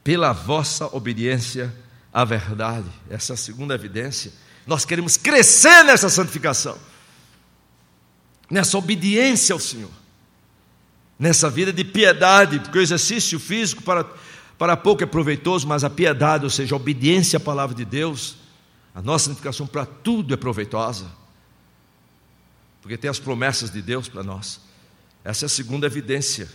[0.03, 1.75] pela vossa obediência
[2.13, 4.33] à verdade, essa é a segunda evidência.
[4.67, 6.79] Nós queremos crescer nessa santificação,
[8.51, 9.91] nessa obediência ao Senhor,
[11.19, 14.07] nessa vida de piedade, porque o exercício físico para,
[14.57, 18.37] para pouco é proveitoso, mas a piedade, ou seja, a obediência à palavra de Deus,
[18.95, 21.11] a nossa santificação para tudo é proveitosa,
[22.81, 24.61] porque tem as promessas de Deus para nós.
[25.25, 26.49] Essa é a segunda evidência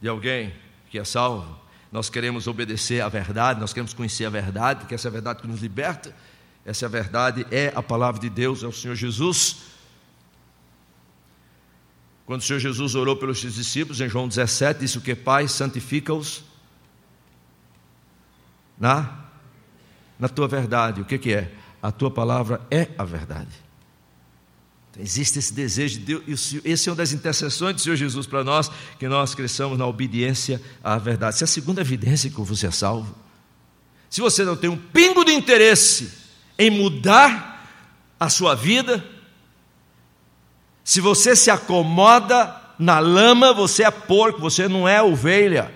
[0.00, 0.52] de alguém
[0.90, 1.60] que é salvo.
[1.92, 5.42] Nós queremos obedecer à verdade, nós queremos conhecer a verdade, porque essa é a verdade
[5.42, 6.14] que nos liberta.
[6.64, 9.58] Essa é a verdade, é a palavra de Deus, é o Senhor Jesus.
[12.24, 15.14] Quando o Senhor Jesus orou pelos seus discípulos, em João 17, disse o que?
[15.14, 16.42] Pai, santifica-os
[18.78, 19.21] na
[20.22, 21.00] na tua verdade.
[21.00, 21.52] O que, que é?
[21.82, 23.50] A tua palavra é a verdade.
[24.88, 28.24] Então, existe esse desejo de Deus, e esse é uma das intercessões do Senhor Jesus
[28.24, 28.70] para nós,
[29.00, 31.34] que nós cresçamos na obediência à verdade.
[31.34, 33.12] Essa é a segunda evidência que você é salvo.
[34.08, 36.12] Se você não tem um pingo de interesse
[36.56, 37.68] em mudar
[38.20, 39.04] a sua vida,
[40.84, 45.74] se você se acomoda na lama, você é porco, você não é ovelha.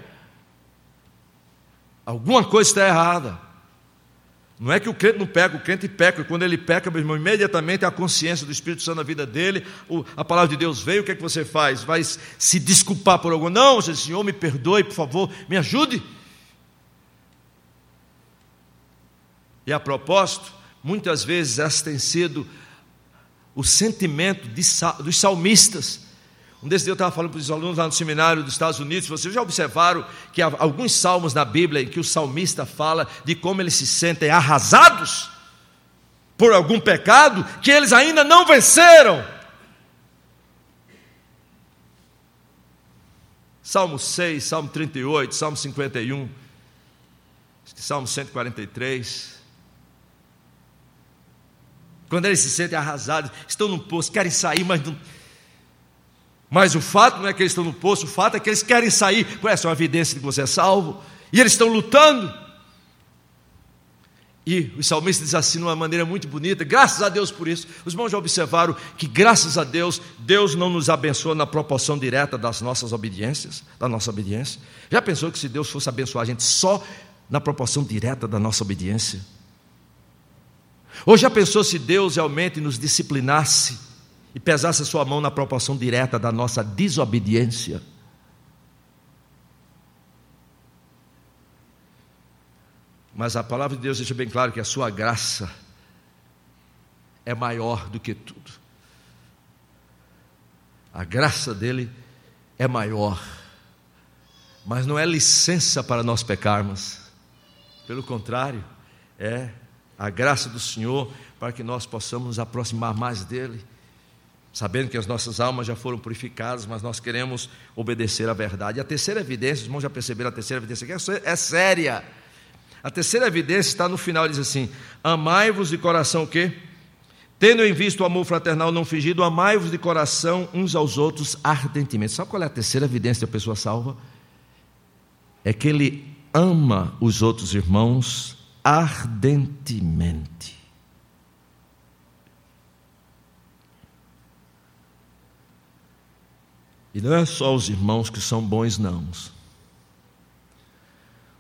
[2.05, 3.46] Alguma coisa está errada.
[4.59, 7.01] Não é que o crente não peca, o crente peca, e quando ele peca, meu
[7.01, 9.67] irmão, imediatamente a consciência do Espírito Santo na vida dele,
[10.17, 11.85] a palavra de Deus veio, o que é que você faz?
[11.85, 13.51] Vai se desculpar por algum?
[13.51, 16.03] Não, Senhor, me perdoe, por favor, me ajude.
[19.67, 22.49] E a propósito, muitas vezes esse tem sido
[23.55, 24.63] o sentimento de,
[25.03, 26.06] dos salmistas.
[26.63, 29.09] Um desses dias eu estava falando para os alunos lá no seminário dos Estados Unidos,
[29.09, 33.35] vocês já observaram que há alguns salmos na Bíblia em que o salmista fala de
[33.35, 35.31] como eles se sentem arrasados
[36.37, 39.25] por algum pecado que eles ainda não venceram.
[43.63, 46.29] Salmo 6, Salmo 38, Salmo 51,
[47.75, 49.37] Salmo 143.
[52.09, 54.97] Quando eles se sentem arrasados, estão no poço, querem sair, mas não
[56.51, 58.63] mas o fato não é que eles estão no poço, o fato é que eles
[58.63, 59.27] querem sair.
[59.45, 61.03] Essa é uma evidência de que você é salvo.
[61.33, 62.33] E eles estão lutando.
[64.47, 67.67] E o salmista diz assim, de uma maneira muito bonita, graças a Deus por isso.
[67.85, 72.39] Os irmãos já observaram que, graças a Deus, Deus não nos abençoa na proporção direta
[72.39, 74.61] das nossas obediências, da nossa obediência.
[74.89, 76.81] Já pensou que se Deus fosse abençoar a gente só
[77.29, 79.21] na proporção direta da nossa obediência?
[81.05, 83.77] Ou já pensou se Deus realmente nos disciplinasse
[84.37, 87.81] e pesasse a sua mão na proporção direta da nossa desobediência.
[93.15, 95.51] Mas a palavra de Deus deixa bem claro que a sua graça
[97.25, 98.53] é maior do que tudo.
[100.93, 101.91] A graça dele
[102.59, 103.19] é maior.
[104.67, 107.01] Mas não é licença para nós pecarmos.
[107.87, 108.63] Pelo contrário,
[109.19, 109.49] é
[109.99, 111.11] a graça do Senhor
[111.41, 113.65] para que nós possamos nos aproximar mais dele
[114.57, 118.81] sabendo que as nossas almas já foram purificadas, mas nós queremos obedecer à verdade.
[118.81, 122.03] A terceira evidência, os irmãos já perceberam a terceira evidência, que é, é séria.
[122.83, 124.71] A terceira evidência está no final, diz assim:
[125.05, 126.55] Amai-vos de coração o quê?
[127.39, 132.15] Tendo em vista o amor fraternal não fingido, amai-vos de coração uns aos outros ardentemente.
[132.15, 133.95] Sabe qual é a terceira evidência da pessoa salva?
[135.45, 140.56] É que ele ama os outros irmãos ardentemente.
[146.97, 149.03] E não é só os irmãos que são bons, não.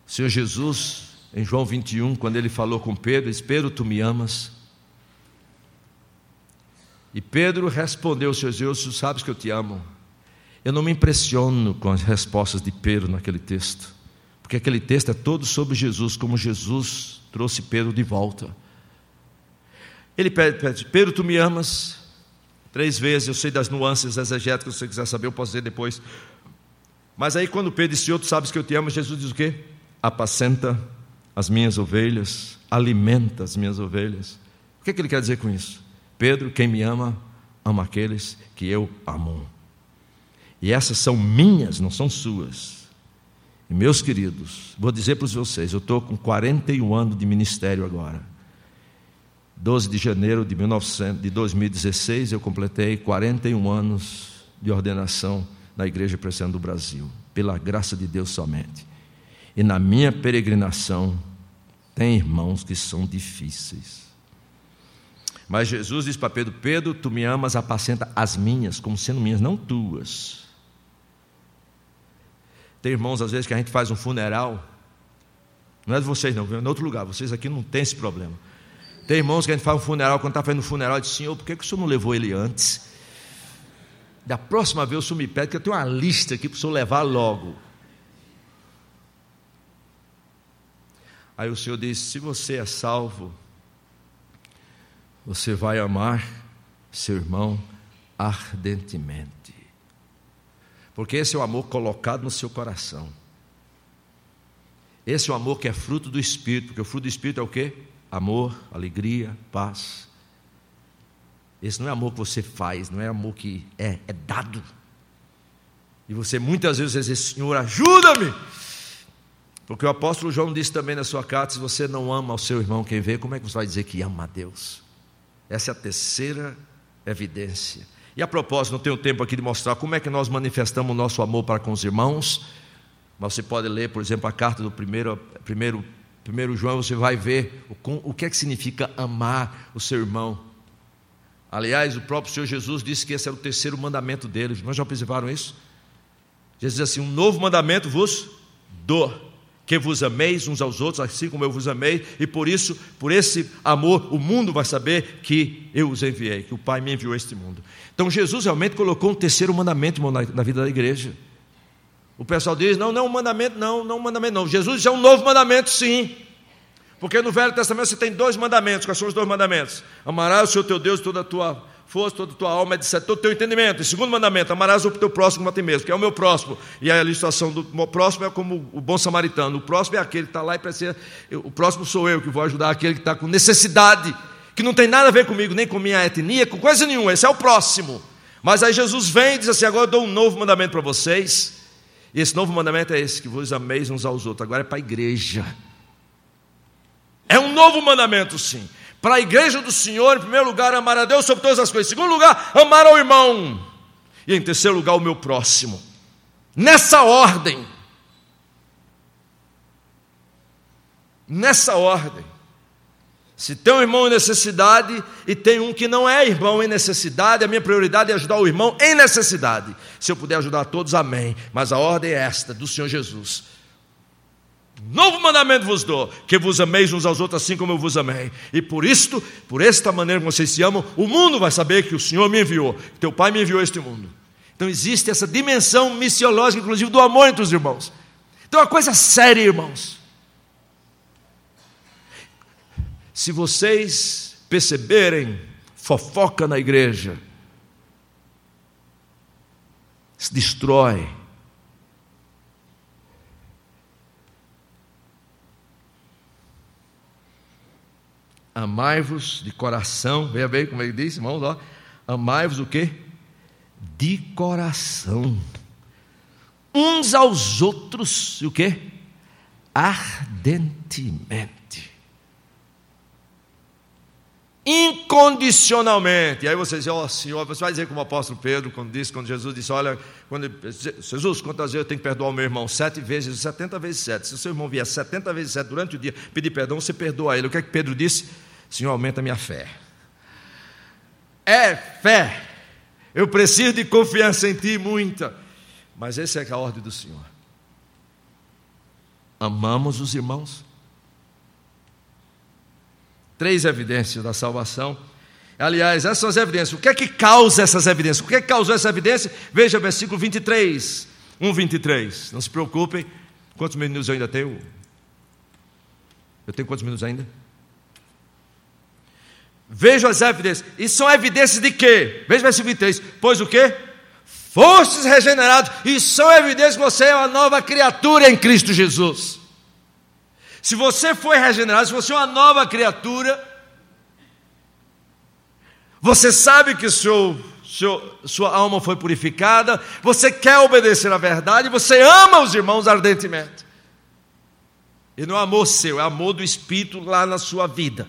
[0.07, 4.03] O Senhor Jesus, em João 21, quando ele falou com Pedro, disse: Pedro, tu me
[4.03, 4.53] amas?
[7.15, 9.81] E Pedro respondeu: Senhor Jesus, tu sabes que eu te amo.
[10.63, 13.95] Eu não me impressiono com as respostas de Pedro naquele texto,
[14.43, 18.55] porque aquele texto é todo sobre Jesus, como Jesus trouxe Pedro de volta.
[20.19, 22.06] Ele pede, pede Pedro, tu me amas?
[22.77, 26.03] Três vezes, eu sei das nuances exegéticas, se você quiser saber, eu posso dizer depois.
[27.17, 29.65] Mas aí, quando Pedro disse: Tu sabes que eu te amo, Jesus diz o quê?
[30.03, 30.79] Apacenta
[31.35, 34.39] as minhas ovelhas, alimenta as minhas ovelhas.
[34.79, 35.83] O que, é que ele quer dizer com isso?
[36.19, 37.17] Pedro, quem me ama,
[37.65, 39.49] ama aqueles que eu amo.
[40.61, 42.89] E essas são minhas, não são suas.
[43.71, 48.21] E meus queridos, vou dizer para vocês: eu estou com 41 anos de ministério agora.
[49.57, 55.47] 12 de janeiro de, 1900, de 2016, eu completei 41 anos de ordenação
[55.77, 58.87] na Igreja Presbiteriana do Brasil, pela graça de Deus somente.
[59.57, 61.19] E na minha peregrinação,
[61.95, 64.07] tem irmãos que são difíceis.
[65.49, 69.41] Mas Jesus diz para Pedro: Pedro, tu me amas, apacenta as minhas, como sendo minhas,
[69.41, 70.45] não tuas.
[72.83, 74.65] Tem irmãos, às vezes, que a gente faz um funeral,
[75.87, 78.33] não é de vocês, não, é em outro lugar, vocês aqui não tem esse problema.
[79.07, 81.37] Tem irmãos que a gente faz um funeral, quando está fazendo um funeral, diz: Senhor,
[81.37, 82.89] por que, que o senhor não levou ele antes?
[84.25, 86.59] Da próxima vez o senhor me pede, que eu tenho uma lista aqui para o
[86.59, 87.55] senhor levar logo.
[91.39, 93.33] Aí o Senhor disse: se você é salvo,
[95.25, 96.27] você vai amar
[96.91, 97.61] seu irmão
[98.19, 99.55] ardentemente.
[100.95, 103.09] Porque esse é o amor colocado no seu coração.
[105.07, 107.43] Esse é o amor que é fruto do Espírito, porque o fruto do Espírito é
[107.43, 107.87] o quê?
[108.11, 110.09] Amor, alegria, paz.
[111.63, 114.63] Esse não é amor que você faz, não é amor que é, é dado.
[116.09, 118.33] E você muitas vezes diz, Senhor, ajuda-me.
[119.67, 122.61] Porque o apóstolo João disse também na sua carta: se você não ama o seu
[122.61, 124.83] irmão, quem vê, como é que você vai dizer que ama a Deus?
[125.51, 126.57] Essa é a terceira
[127.05, 127.87] evidência.
[128.17, 130.95] E a propósito, não tenho tempo aqui de mostrar como é que nós manifestamos o
[130.95, 132.47] nosso amor para com os irmãos,
[133.19, 135.85] mas você pode ler, por exemplo, a carta do primeiro, primeiro,
[136.27, 140.37] primeiro João, você vai ver o, o que é que significa amar o seu irmão.
[141.51, 144.61] Aliás, o próprio Senhor Jesus disse que esse era o terceiro mandamento dele.
[144.65, 145.55] Nós já observaram isso?
[146.59, 148.29] Jesus diz assim: Um novo mandamento vos
[148.85, 149.33] dou
[149.65, 153.11] que vos ameis uns aos outros, assim como eu vos amei, e por isso, por
[153.13, 157.13] esse amor, o mundo vai saber que eu os enviei, que o Pai me enviou
[157.13, 157.63] a este mundo.
[157.95, 160.01] Então Jesus realmente colocou um terceiro mandamento
[160.35, 161.13] na vida da igreja.
[162.19, 164.47] O pessoal diz: não, não, um mandamento, não, não, um mandamento, não.
[164.47, 166.17] Jesus diz: é um novo mandamento, sim.
[166.99, 168.87] Porque no Velho Testamento você tem dois mandamentos.
[168.87, 169.83] Quais são os dois mandamentos?
[170.05, 173.01] Amarás o Senhor teu Deus toda a tua força, toda a tua alma, etc.
[173.01, 173.83] Todo o teu entendimento.
[173.83, 176.11] E segundo mandamento, amarás o teu próximo como a ti mesmo, que é o meu
[176.11, 176.57] próximo.
[176.81, 179.59] E a ilustração do próximo é como o bom samaritano.
[179.59, 180.97] O próximo é aquele que está lá e precisa.
[181.31, 184.15] O próximo sou eu que vou ajudar aquele que está com necessidade,
[184.55, 187.13] que não tem nada a ver comigo, nem com minha etnia, com coisa nenhuma.
[187.13, 188.03] Esse é o próximo.
[188.43, 191.66] Mas aí Jesus vem e diz assim: agora eu dou um novo mandamento para vocês.
[192.17, 194.47] E esse novo mandamento é esse: que vos ameis uns aos outros.
[194.47, 195.45] Agora é para a igreja.
[197.29, 198.67] É um novo mandamento, sim.
[199.03, 201.93] Para a igreja do Senhor, em primeiro lugar, amar a Deus sobre todas as coisas.
[201.93, 203.63] Em segundo lugar, amar ao irmão.
[204.27, 205.83] E em terceiro lugar, o meu próximo.
[206.57, 207.67] Nessa ordem.
[211.29, 212.25] Nessa ordem.
[213.37, 217.45] Se tem um irmão em necessidade e tem um que não é irmão em necessidade,
[217.45, 219.77] a minha prioridade é ajudar o irmão em necessidade.
[220.01, 221.37] Se eu puder ajudar todos, amém.
[221.53, 223.45] Mas a ordem é esta, do Senhor Jesus.
[224.91, 228.33] Novo mandamento vos dou, que vos ameis uns aos outros assim como eu vos amei.
[228.55, 231.95] E por isto, por esta maneira que vocês se amam, o mundo vai saber que
[231.95, 234.09] o Senhor me enviou, que teu Pai me enviou este mundo.
[234.55, 237.93] Então existe essa dimensão missiológica, inclusive, do amor entre os irmãos.
[238.49, 239.99] Então é uma coisa séria, irmãos.
[243.17, 245.41] Se vocês perceberem
[245.75, 247.19] fofoca na igreja,
[250.19, 251.09] se destrói
[258.55, 261.59] Amai-vos de coração, veja bem como ele disse, irmãos, ó.
[262.07, 262.91] Amai-vos o quê?
[263.97, 265.39] De coração.
[266.75, 268.93] Uns aos outros, o quê?
[269.75, 271.66] Ardentemente.
[274.69, 276.45] Incondicionalmente.
[276.45, 278.91] E aí você diz, ó oh, Senhor, você vai dizer como o apóstolo Pedro, quando
[278.91, 279.97] disse, quando Jesus disse, olha,
[280.29, 280.53] quando,
[281.01, 282.67] Jesus, quantas vezes eu tenho que perdoar o meu irmão?
[282.67, 284.27] Sete vezes, setenta vezes sete.
[284.27, 287.39] Se o seu irmão vier setenta vezes sete durante o dia pedir perdão, você perdoa
[287.39, 287.47] ele.
[287.47, 288.29] O que é que Pedro disse?
[288.69, 289.69] Senhor, aumenta a minha fé.
[291.45, 292.43] É fé.
[293.15, 295.33] Eu preciso de confiança em Ti, muita.
[295.97, 297.25] Mas essa é a ordem do Senhor.
[299.39, 300.66] Amamos os irmãos.
[303.39, 304.99] Três evidências da salvação.
[305.59, 306.73] Aliás, essas são as evidências.
[306.73, 308.25] O que é que causa essas evidências?
[308.25, 309.33] O que é que causou essa evidência?
[309.53, 311.09] Veja versículo 23.
[311.41, 312.33] 1, 23.
[312.33, 313.07] Não se preocupem.
[313.57, 314.61] Quantos minutos eu ainda tenho?
[316.47, 317.27] Eu tenho quantos minutos ainda?
[319.69, 320.67] Vejam as evidências.
[320.79, 322.25] E são evidências de quê?
[322.29, 323.03] Veja o versículo 23.
[323.21, 323.75] Pois o quê?
[324.25, 325.71] Fostes regenerados.
[325.85, 329.36] E são evidências que você é uma nova criatura em Cristo Jesus.
[330.67, 333.41] Se você foi regenerado, se você é uma nova criatura,
[336.01, 342.03] você sabe que seu, seu, sua alma foi purificada, você quer obedecer à verdade, você
[342.03, 343.65] ama os irmãos ardentemente.
[345.17, 348.09] E não é amor seu, é amor do Espírito lá na sua vida.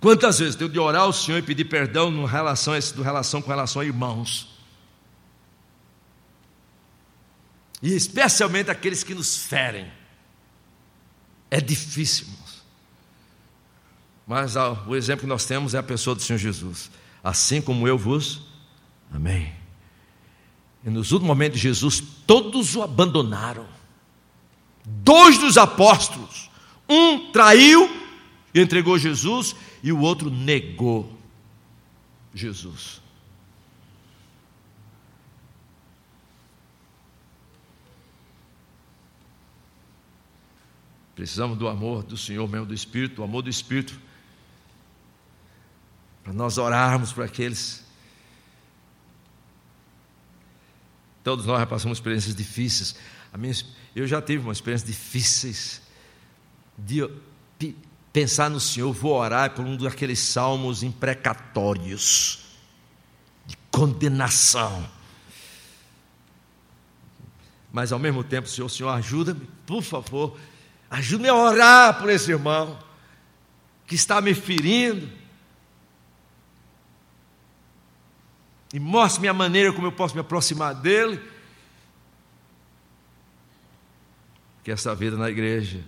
[0.00, 3.48] Quantas vezes tenho de orar ao Senhor e pedir perdão no relação, do relação com
[3.48, 4.57] relação a irmãos?
[7.82, 9.90] E especialmente aqueles que nos ferem.
[11.50, 12.64] É difícil, irmãos.
[14.26, 14.56] Mas
[14.86, 16.90] o exemplo que nós temos é a pessoa do Senhor Jesus.
[17.22, 18.42] Assim como eu vos
[19.12, 19.52] amém.
[20.84, 23.66] E nos últimos momentos de Jesus, todos o abandonaram.
[24.84, 26.50] Dois dos apóstolos,
[26.88, 27.90] um traiu
[28.54, 31.12] e entregou Jesus, e o outro negou
[32.34, 33.02] Jesus.
[41.18, 43.98] Precisamos do amor do Senhor mesmo, do Espírito, do amor do Espírito,
[46.22, 47.84] para nós orarmos para aqueles.
[51.24, 52.94] Todos nós já passamos experiências difíceis.
[53.36, 53.52] Minha,
[53.96, 55.82] eu já tive uma experiência difíceis
[56.78, 57.10] de
[58.12, 62.44] pensar no Senhor, vou orar por um daqueles salmos imprecatórios,
[63.44, 64.88] de condenação.
[67.72, 70.38] Mas ao mesmo tempo, Senhor, Senhor, ajuda-me, por favor,
[70.90, 72.78] ajude-me a orar por esse irmão.
[73.86, 75.08] que está me ferindo.
[78.72, 81.18] E mostre-me a maneira como eu posso me aproximar dele.
[84.62, 85.82] Que essa vida na igreja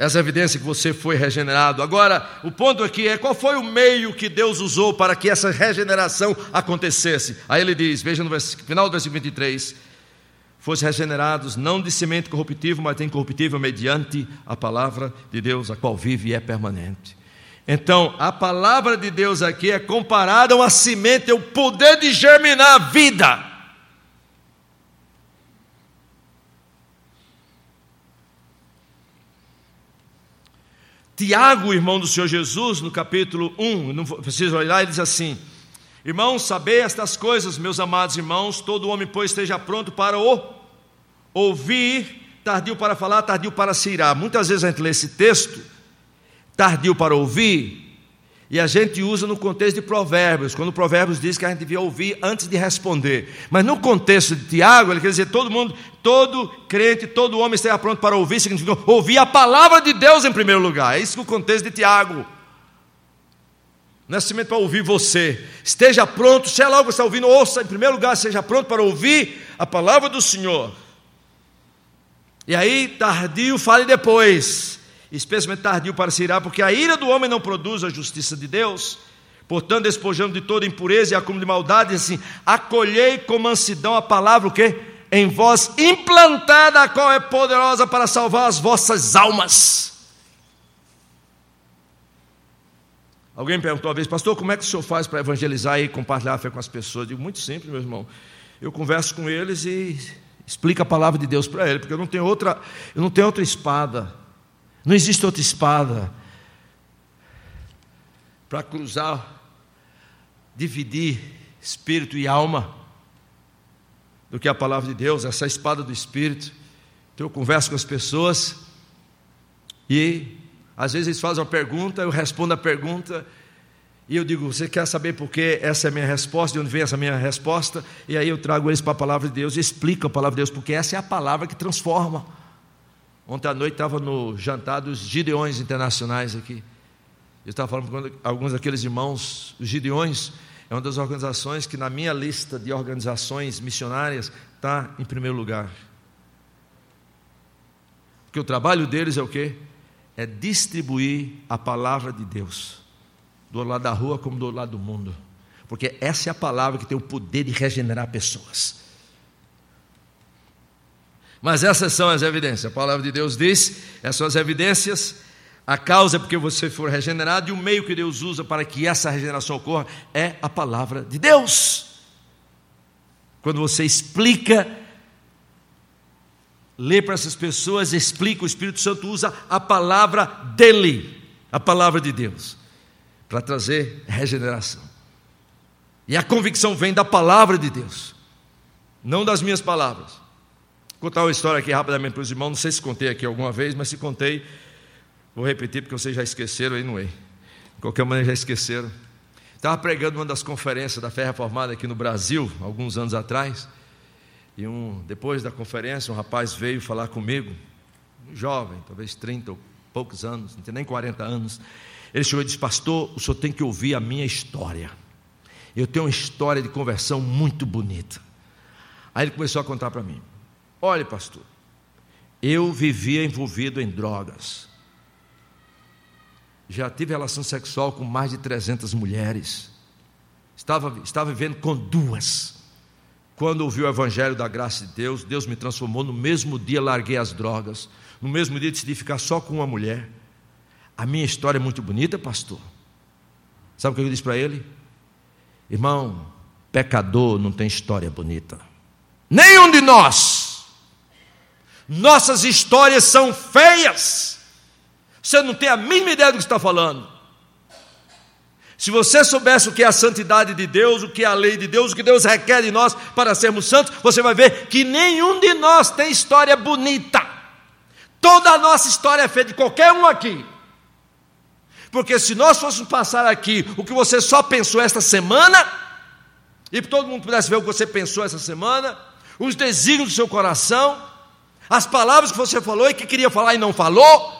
[0.00, 1.82] essa evidência que você foi regenerado.
[1.82, 5.50] Agora, o ponto aqui é qual foi o meio que Deus usou para que essa
[5.50, 7.36] regeneração acontecesse.
[7.46, 9.76] Aí ele diz, veja no final do versículo 23,
[10.60, 15.96] fosse regenerados não de semente corruptível, mas incorruptível mediante a palavra de Deus, a qual
[15.96, 17.16] vive e é permanente.
[17.66, 22.12] Então, a palavra de Deus aqui é comparada a uma semente, é o poder de
[22.12, 23.50] germinar a vida.
[31.16, 35.38] Tiago, irmão do Senhor Jesus, no capítulo 1, não preciso olhar, ele diz assim:
[36.02, 40.42] Irmãos, sabei estas coisas, meus amados irmãos, todo homem, pois, esteja pronto para o
[41.34, 44.16] ouvir, tardio para falar, tardio para se irar.
[44.16, 45.60] Muitas vezes a gente lê esse texto,
[46.56, 47.98] tardio para ouvir,
[48.48, 51.78] e a gente usa no contexto de Provérbios, quando Provérbios diz que a gente devia
[51.78, 53.28] ouvir antes de responder.
[53.50, 57.78] Mas no contexto de Tiago, ele quer dizer todo mundo, todo crente, todo homem esteja
[57.78, 60.96] pronto para ouvir, significa ouvir a palavra de Deus em primeiro lugar.
[60.96, 62.24] É isso que o contexto de Tiago.
[64.18, 65.44] Simplesmente para ouvir você.
[65.62, 68.82] Esteja pronto, se é lá que está ouvindo, ouça em primeiro lugar, seja pronto para
[68.82, 70.72] ouvir a palavra do Senhor.
[72.46, 74.80] E aí, tardio, fale depois
[75.12, 78.46] especialmente tardio para se irar, porque a ira do homem não produz a justiça de
[78.46, 78.98] Deus.
[79.48, 84.48] Portanto, despojando de toda impureza e acúmulo de maldade, assim, acolhei com mansidão a palavra,
[84.48, 84.80] o quê?
[85.10, 89.89] Em vós implantada, a qual é poderosa para salvar as vossas almas.
[93.40, 95.88] Alguém me perguntou uma vez, pastor, como é que o senhor faz para evangelizar e
[95.88, 97.04] compartilhar a fé com as pessoas?
[97.04, 98.06] Eu digo, muito simples, meu irmão.
[98.60, 99.98] Eu converso com eles e
[100.46, 102.60] explico a palavra de Deus para eles, porque eu não tenho outra,
[102.94, 104.20] eu não tenho outra espada
[104.84, 106.12] não existe outra espada
[108.48, 109.40] para cruzar,
[110.56, 111.20] dividir
[111.60, 112.74] espírito e alma
[114.30, 116.52] do que a palavra de Deus, essa espada do espírito.
[117.14, 118.56] Então eu converso com as pessoas
[119.88, 120.39] e
[120.80, 123.26] às vezes eles fazem uma pergunta, eu respondo a pergunta
[124.08, 126.70] e eu digo: Você quer saber por que essa é a minha resposta, de onde
[126.70, 127.84] vem essa minha resposta?
[128.08, 130.36] E aí eu trago eles para a palavra de Deus e explico a palavra de
[130.36, 132.24] Deus, porque essa é a palavra que transforma.
[133.28, 136.64] Ontem à noite estava no jantar dos Gideões Internacionais aqui.
[137.44, 140.32] Eu estava falando com alguns daqueles irmãos, os Gideões
[140.70, 145.70] é uma das organizações que na minha lista de organizações missionárias está em primeiro lugar.
[148.24, 149.56] Porque o trabalho deles é o quê?
[150.20, 152.82] É distribuir a palavra de Deus,
[153.50, 155.16] do lado da rua como do lado do mundo.
[155.66, 158.80] Porque essa é a palavra que tem o poder de regenerar pessoas.
[161.40, 162.66] Mas essas são as evidências.
[162.66, 165.22] A palavra de Deus diz: essas são as evidências.
[165.66, 168.86] A causa é porque você for regenerado e o meio que Deus usa para que
[168.86, 172.02] essa regeneração ocorra é a palavra de Deus.
[173.40, 174.68] Quando você explica,
[176.82, 180.24] lê para essas pessoas, explica, o Espírito Santo usa a palavra
[180.56, 181.22] dele,
[181.52, 182.56] a palavra de Deus,
[183.28, 184.80] para trazer regeneração.
[186.08, 188.14] E a convicção vem da palavra de Deus,
[189.04, 190.12] não das minhas palavras.
[190.98, 192.48] Vou contar uma história aqui rapidamente para os irmãos.
[192.48, 194.42] Não sei se contei aqui alguma vez, mas se contei,
[195.36, 197.04] vou repetir porque vocês já esqueceram aí, não é?
[197.04, 197.12] De
[197.82, 198.90] qualquer maneira, já esqueceram.
[199.54, 203.68] Estava pregando uma das conferências da Fé Reformada aqui no Brasil, alguns anos atrás.
[204.60, 207.50] E um, depois da conferência, um rapaz veio falar comigo,
[208.28, 209.58] um jovem, talvez 30 ou
[209.90, 211.58] poucos anos, não tem nem 40 anos.
[212.12, 214.90] Ele chegou e disse: Pastor, o senhor tem que ouvir a minha história.
[215.74, 218.20] Eu tenho uma história de conversão muito bonita.
[219.14, 220.20] Aí ele começou a contar para mim.
[220.82, 221.42] Olhe, pastor,
[222.42, 224.68] eu vivia envolvido em drogas.
[226.68, 229.70] Já tive relação sexual com mais de 300 mulheres.
[230.54, 232.59] Estava, estava vivendo com duas.
[233.40, 236.04] Quando ouvi o evangelho da graça de Deus, Deus me transformou.
[236.04, 237.88] No mesmo dia larguei as drogas.
[238.20, 240.10] No mesmo dia decidi ficar só com uma mulher.
[240.94, 242.60] A minha história é muito bonita, pastor.
[243.78, 244.62] Sabe o que eu disse para ele?
[245.70, 246.26] Irmão,
[246.70, 248.60] pecador não tem história bonita.
[249.30, 250.66] Nenhum de nós
[251.88, 254.38] nossas histórias são feias.
[255.22, 257.09] Você não tem a mínima ideia do que está falando.
[258.80, 261.54] Se você soubesse o que é a santidade de Deus, o que é a lei
[261.54, 264.84] de Deus, o que Deus requer de nós para sermos santos, você vai ver que
[264.84, 267.20] nenhum de nós tem história bonita.
[268.22, 270.46] Toda a nossa história é feita de qualquer um aqui.
[271.92, 275.70] Porque se nós fôssemos passar aqui o que você só pensou esta semana,
[276.72, 278.96] e todo mundo pudesse ver o que você pensou essa semana,
[279.38, 280.98] os desígnios do seu coração,
[281.68, 284.39] as palavras que você falou e que queria falar e não falou,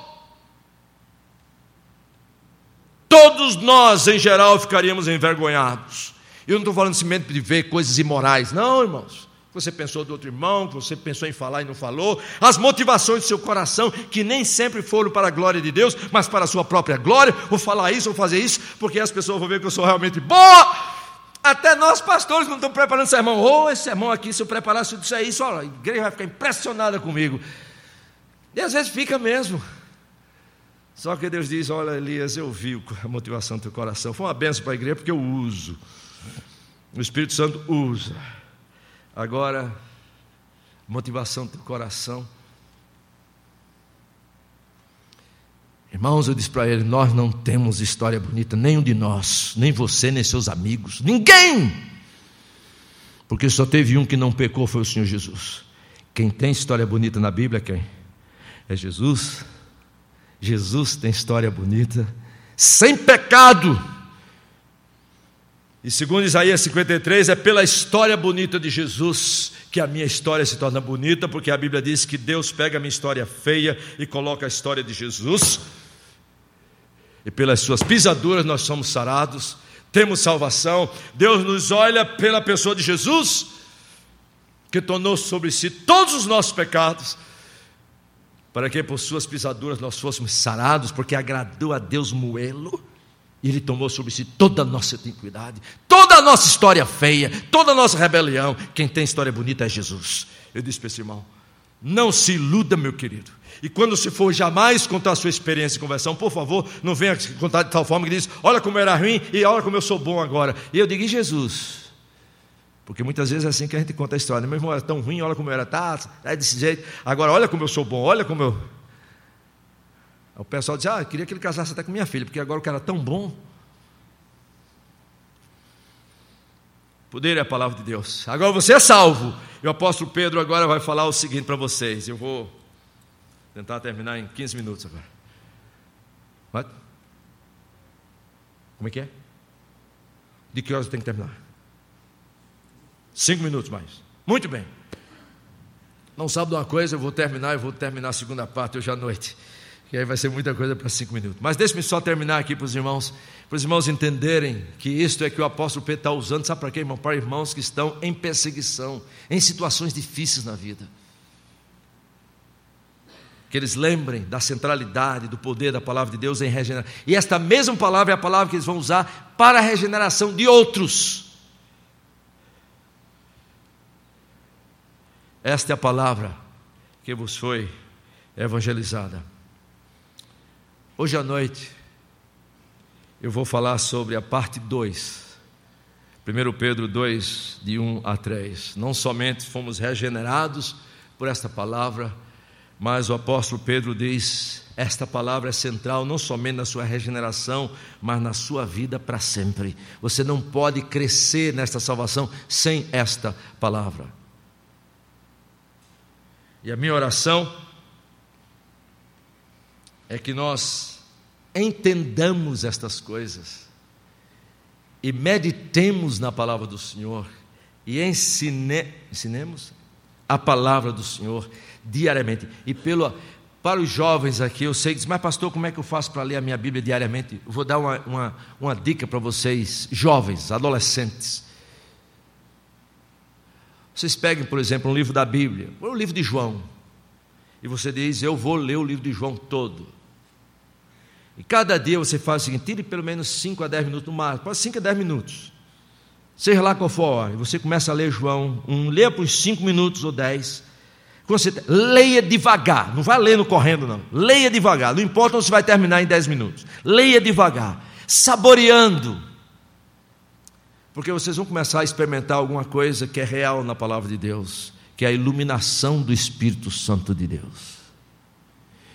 [3.10, 6.14] todos nós, em geral, ficaríamos envergonhados.
[6.46, 9.28] Eu não estou falando simplesmente de ver coisas imorais, não, irmãos.
[9.52, 13.26] Você pensou do outro irmão, você pensou em falar e não falou, as motivações do
[13.26, 16.64] seu coração, que nem sempre foram para a glória de Deus, mas para a sua
[16.64, 19.72] própria glória, vou falar isso, vou fazer isso, porque as pessoas vão ver que eu
[19.72, 20.76] sou realmente boa.
[21.42, 23.38] Até nós, pastores, não estamos preparando sermão.
[23.38, 26.24] Ou oh, esse sermão aqui, se eu preparasse isso aí, só a igreja vai ficar
[26.24, 27.40] impressionada comigo.
[28.54, 29.60] E às vezes fica mesmo.
[31.00, 34.12] Só que Deus diz: Olha, Elias, eu vi a motivação do teu coração.
[34.12, 35.78] Foi uma benção para a igreja porque eu uso.
[36.92, 38.14] O Espírito Santo usa.
[39.16, 39.74] Agora,
[40.86, 42.28] motivação do teu coração.
[45.90, 50.10] Irmãos, eu disse para ele: Nós não temos história bonita, nenhum de nós, nem você,
[50.10, 51.72] nem seus amigos, ninguém.
[53.26, 55.62] Porque só teve um que não pecou, foi o Senhor Jesus.
[56.12, 57.82] Quem tem história bonita na Bíblia, quem?
[58.68, 59.46] É Jesus.
[60.40, 62.06] Jesus tem história bonita,
[62.56, 63.78] sem pecado.
[65.84, 70.56] E segundo Isaías 53, é pela história bonita de Jesus que a minha história se
[70.56, 74.46] torna bonita, porque a Bíblia diz que Deus pega a minha história feia e coloca
[74.46, 75.60] a história de Jesus.
[77.24, 79.56] E pelas suas pisaduras nós somos sarados,
[79.92, 80.90] temos salvação.
[81.14, 83.46] Deus nos olha pela pessoa de Jesus,
[84.70, 87.16] que tornou sobre si todos os nossos pecados
[88.52, 92.82] para que por suas pisaduras nós fôssemos sarados, porque agradou a Deus moê-lo,
[93.42, 97.72] e ele tomou sobre si toda a nossa iniquidade, toda a nossa história feia, toda
[97.72, 98.54] a nossa rebelião.
[98.74, 100.26] Quem tem história bonita é Jesus.
[100.54, 101.24] Eu disse para esse irmão:
[101.82, 103.30] não se iluda, meu querido.
[103.62, 107.16] E quando se for jamais contar a sua experiência de conversão, por favor, não venha
[107.38, 109.98] contar de tal forma que diz: olha como era ruim e olha como eu sou
[109.98, 110.54] bom agora.
[110.72, 111.79] E eu digo: e Jesus?
[112.90, 114.48] Porque muitas vezes é assim que a gente conta a história.
[114.48, 116.84] Meu irmão era tão ruim, olha como eu era, tá, é desse jeito.
[117.04, 118.60] Agora, olha como eu sou bom, olha como eu.
[120.34, 122.58] O pessoal diz: Ah, eu queria que ele casasse até com minha filha, porque agora
[122.58, 123.32] o cara é tão bom.
[127.12, 128.28] Poder é a palavra de Deus.
[128.28, 129.38] Agora você é salvo.
[129.62, 132.08] E o apóstolo Pedro agora vai falar o seguinte para vocês.
[132.08, 132.50] Eu vou
[133.54, 135.04] tentar terminar em 15 minutos agora.
[136.52, 136.68] What?
[138.78, 139.08] Como é que é?
[140.52, 141.39] De que horas tem que terminar?
[143.14, 144.02] Cinco minutos mais.
[144.26, 144.64] Muito bem.
[146.16, 148.90] Não sabe de uma coisa, eu vou terminar, eu vou terminar a segunda parte hoje
[148.90, 149.36] à noite.
[149.92, 151.38] E aí vai ser muita coisa para cinco minutos.
[151.40, 153.12] Mas deixe-me só terminar aqui para os irmãos,
[153.48, 156.70] para os irmãos entenderem que isto é que o apóstolo Pedro está usando, sabe para
[156.70, 156.96] quê, irmão?
[156.96, 160.86] Para irmãos que estão em perseguição, em situações difíceis na vida.
[163.48, 166.86] Que eles lembrem da centralidade, do poder da palavra de Deus em regenerar.
[167.04, 170.46] E esta mesma palavra é a palavra que eles vão usar para a regeneração de
[170.46, 171.29] outros.
[175.42, 176.36] Esta é a palavra
[177.02, 177.70] que vos foi
[178.36, 179.22] evangelizada.
[180.98, 181.70] Hoje à noite,
[183.22, 185.30] eu vou falar sobre a parte 2.
[186.28, 188.76] 1 Pedro 2, de 1 a 3.
[188.76, 190.76] Não somente fomos regenerados
[191.18, 192.14] por esta palavra,
[192.78, 197.70] mas o apóstolo Pedro diz: esta palavra é central não somente na sua regeneração,
[198.00, 199.74] mas na sua vida para sempre.
[200.02, 204.19] Você não pode crescer nesta salvação sem esta palavra.
[206.62, 207.50] E a minha oração
[210.08, 211.00] é que nós
[211.54, 213.68] entendamos estas coisas
[215.02, 217.26] e meditemos na palavra do Senhor
[217.86, 219.72] e ensine, ensinemos
[220.28, 221.48] a palavra do Senhor
[221.84, 222.46] diariamente.
[222.66, 223.12] E pelo,
[223.62, 226.10] para os jovens aqui, eu sei que diz, mas pastor, como é que eu faço
[226.12, 227.40] para ler a minha Bíblia diariamente?
[227.46, 231.49] Vou dar uma, uma, uma dica para vocês, jovens, adolescentes.
[234.00, 236.62] Vocês peguem, por exemplo, um livro da Bíblia, o livro de João,
[237.62, 239.86] e você diz: Eu vou ler o livro de João todo.
[241.36, 244.14] E cada dia você faz o seguinte: tire pelo menos 5 a 10 minutos no
[244.14, 245.52] máximo, pode 5 a 10 minutos.
[246.34, 249.28] Seja lá qual for a hora, e você começa a ler João, um, leia por
[249.28, 250.62] 5 minutos ou 10.
[251.26, 254.00] Você, leia devagar, não vai lendo correndo, não.
[254.10, 256.64] Leia devagar, não importa se vai terminar em 10 minutos.
[256.82, 259.29] Leia devagar, saboreando
[260.92, 264.72] porque vocês vão começar a experimentar alguma coisa que é real na palavra de Deus,
[264.96, 267.80] que é a iluminação do Espírito Santo de Deus.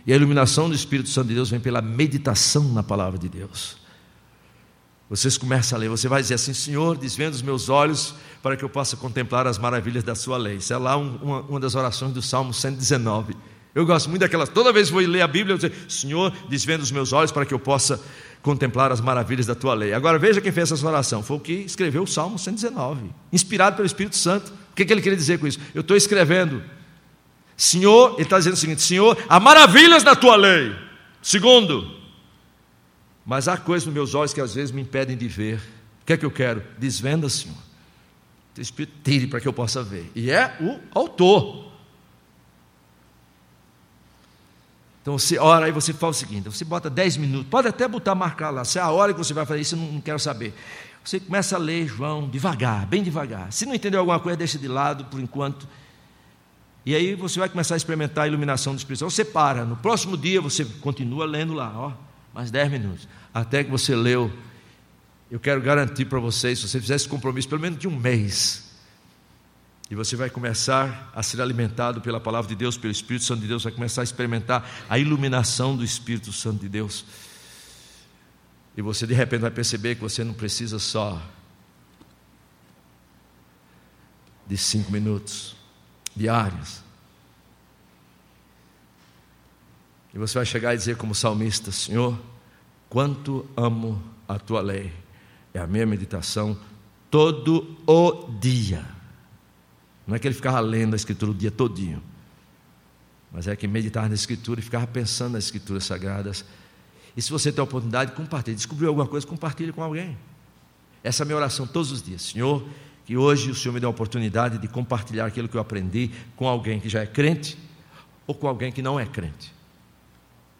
[0.05, 3.77] E a iluminação do Espírito Santo de Deus vem pela meditação na palavra de Deus.
[5.09, 8.63] Vocês começam a ler, você vai dizer assim: Senhor, desvenda os meus olhos para que
[8.63, 10.57] eu possa contemplar as maravilhas da Sua lei.
[10.57, 13.35] Isso é lá uma, uma das orações do Salmo 119.
[13.73, 16.83] Eu gosto muito daquelas, toda vez que vou ler a Bíblia, eu digo: Senhor, desvenda
[16.83, 18.01] os meus olhos para que eu possa
[18.45, 19.91] contemplar as maravilhas da tua lei.
[19.91, 21.23] Agora veja quem fez essa oração.
[21.23, 24.53] Foi o que escreveu o Salmo 119, inspirado pelo Espírito Santo.
[24.71, 25.59] O que, que ele queria dizer com isso?
[25.73, 26.63] Eu estou escrevendo.
[27.57, 30.75] Senhor, ele está dizendo o seguinte: Senhor, há maravilhas na tua lei.
[31.23, 31.91] Segundo,
[33.25, 35.55] Mas há coisas nos meus olhos que às vezes me impedem de ver.
[36.03, 36.61] O que é que eu quero?
[36.77, 37.57] Desvenda, Senhor.
[38.55, 40.11] O Espírito tire para que eu possa ver.
[40.13, 41.64] E é o autor.
[45.05, 48.15] Então você ora e você faz o seguinte: você bota 10 minutos, pode até botar
[48.15, 50.51] marcar lá, se é a hora que você vai fazer isso, eu não quero saber.
[51.03, 53.53] Você começa a ler João devagar, bem devagar.
[53.53, 55.67] Se não entendeu alguma coisa, deixa de lado por enquanto.
[56.83, 59.11] E aí você vai começar a experimentar a iluminação do Espírito Santo.
[59.11, 61.91] Você para, no próximo dia você continua lendo lá, ó,
[62.33, 64.33] mais 10 minutos, até que você leu.
[65.29, 68.64] Eu quero garantir para vocês, se você fizer esse compromisso pelo menos de um mês,
[69.89, 73.47] e você vai começar a ser alimentado pela palavra de Deus, pelo Espírito Santo de
[73.47, 77.05] Deus, vai começar a experimentar a iluminação do Espírito Santo de Deus.
[78.75, 81.21] E você de repente vai perceber que você não precisa só
[84.47, 85.55] de cinco minutos
[86.15, 86.83] diários.
[90.13, 92.17] E você vai chegar e dizer, como salmista: Senhor,
[92.89, 94.91] quanto amo a tua lei.
[95.53, 96.57] É a minha meditação
[97.09, 98.94] todo o dia.
[100.05, 102.01] Não é que ele ficava lendo a Escritura o dia todinho,
[103.31, 106.45] mas é que meditava na Escritura e ficava pensando nas Escrituras Sagradas
[107.15, 108.55] e se você tem a oportunidade, compartilhe.
[108.55, 110.17] Descobriu alguma coisa, compartilhe com alguém.
[111.03, 112.21] Essa é a minha oração todos os dias.
[112.23, 112.67] Senhor,
[113.05, 116.47] que hoje o Senhor me dê a oportunidade de compartilhar aquilo que eu aprendi com
[116.47, 117.57] alguém que já é crente
[118.27, 119.53] ou com alguém que não é crente.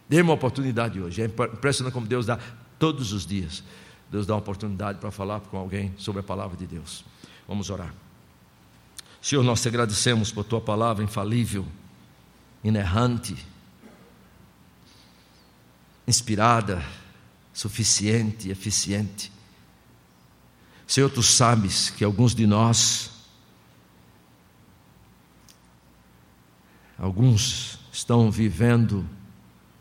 [0.08, 1.22] Dê uma oportunidade hoje.
[1.22, 2.40] É impressionante como Deus dá
[2.80, 3.64] todos os dias.
[4.10, 7.04] Deus dá uma oportunidade para falar com alguém sobre a palavra de Deus.
[7.48, 8.05] Vamos orar.
[9.26, 11.66] Senhor, nós te agradecemos por tua palavra infalível,
[12.64, 13.36] inerrante
[16.08, 16.86] inspirada,
[17.52, 19.32] suficiente, eficiente.
[20.86, 23.10] Senhor, tu sabes que alguns de nós,
[26.96, 29.10] alguns estão vivendo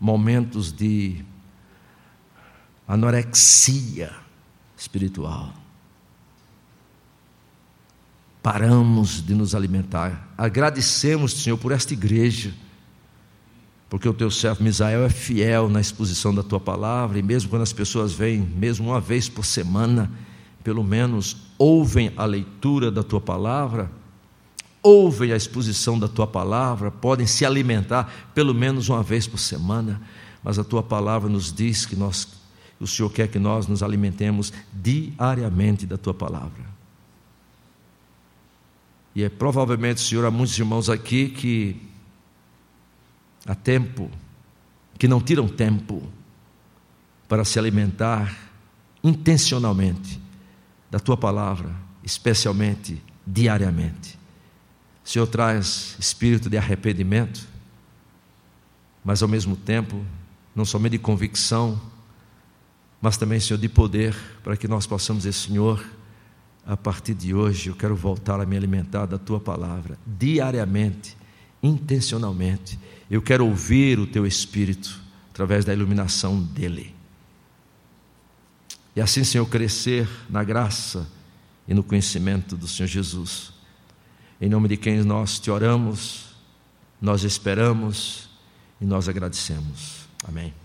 [0.00, 1.22] momentos de
[2.88, 4.10] anorexia
[4.74, 5.63] espiritual.
[8.44, 10.32] Paramos de nos alimentar.
[10.38, 12.54] Agradecemos, Senhor, por esta igreja
[13.94, 17.62] porque o teu servo Misael é fiel na exposição da tua palavra, e mesmo quando
[17.62, 20.10] as pessoas vêm, mesmo uma vez por semana,
[20.64, 23.88] pelo menos ouvem a leitura da tua palavra,
[24.82, 30.02] ouvem a exposição da tua palavra, podem se alimentar pelo menos uma vez por semana,
[30.42, 32.26] mas a tua palavra nos diz que nós,
[32.80, 36.73] o Senhor quer que nós nos alimentemos diariamente da tua palavra.
[39.14, 41.80] E é provavelmente, Senhor, há muitos irmãos aqui que
[43.46, 44.10] Há tempo
[44.98, 46.02] que não tiram tempo
[47.28, 48.34] para se alimentar
[49.02, 50.20] intencionalmente
[50.90, 54.18] da tua palavra, especialmente diariamente.
[55.02, 57.46] Senhor traz espírito de arrependimento,
[59.04, 60.02] mas ao mesmo tempo,
[60.54, 61.78] não somente de convicção,
[63.02, 65.84] mas também, Senhor, de poder, para que nós possamos dizer, Senhor,
[66.66, 71.16] a partir de hoje eu quero voltar a me alimentar da tua palavra, diariamente,
[71.62, 72.78] intencionalmente
[73.10, 75.00] eu quero ouvir o teu espírito
[75.30, 76.94] através da iluminação dele.
[78.96, 81.06] E assim, Senhor, crescer na graça
[81.66, 83.52] e no conhecimento do Senhor Jesus.
[84.40, 86.34] Em nome de quem nós te oramos,
[87.00, 88.28] nós esperamos
[88.80, 90.08] e nós agradecemos.
[90.26, 90.63] Amém.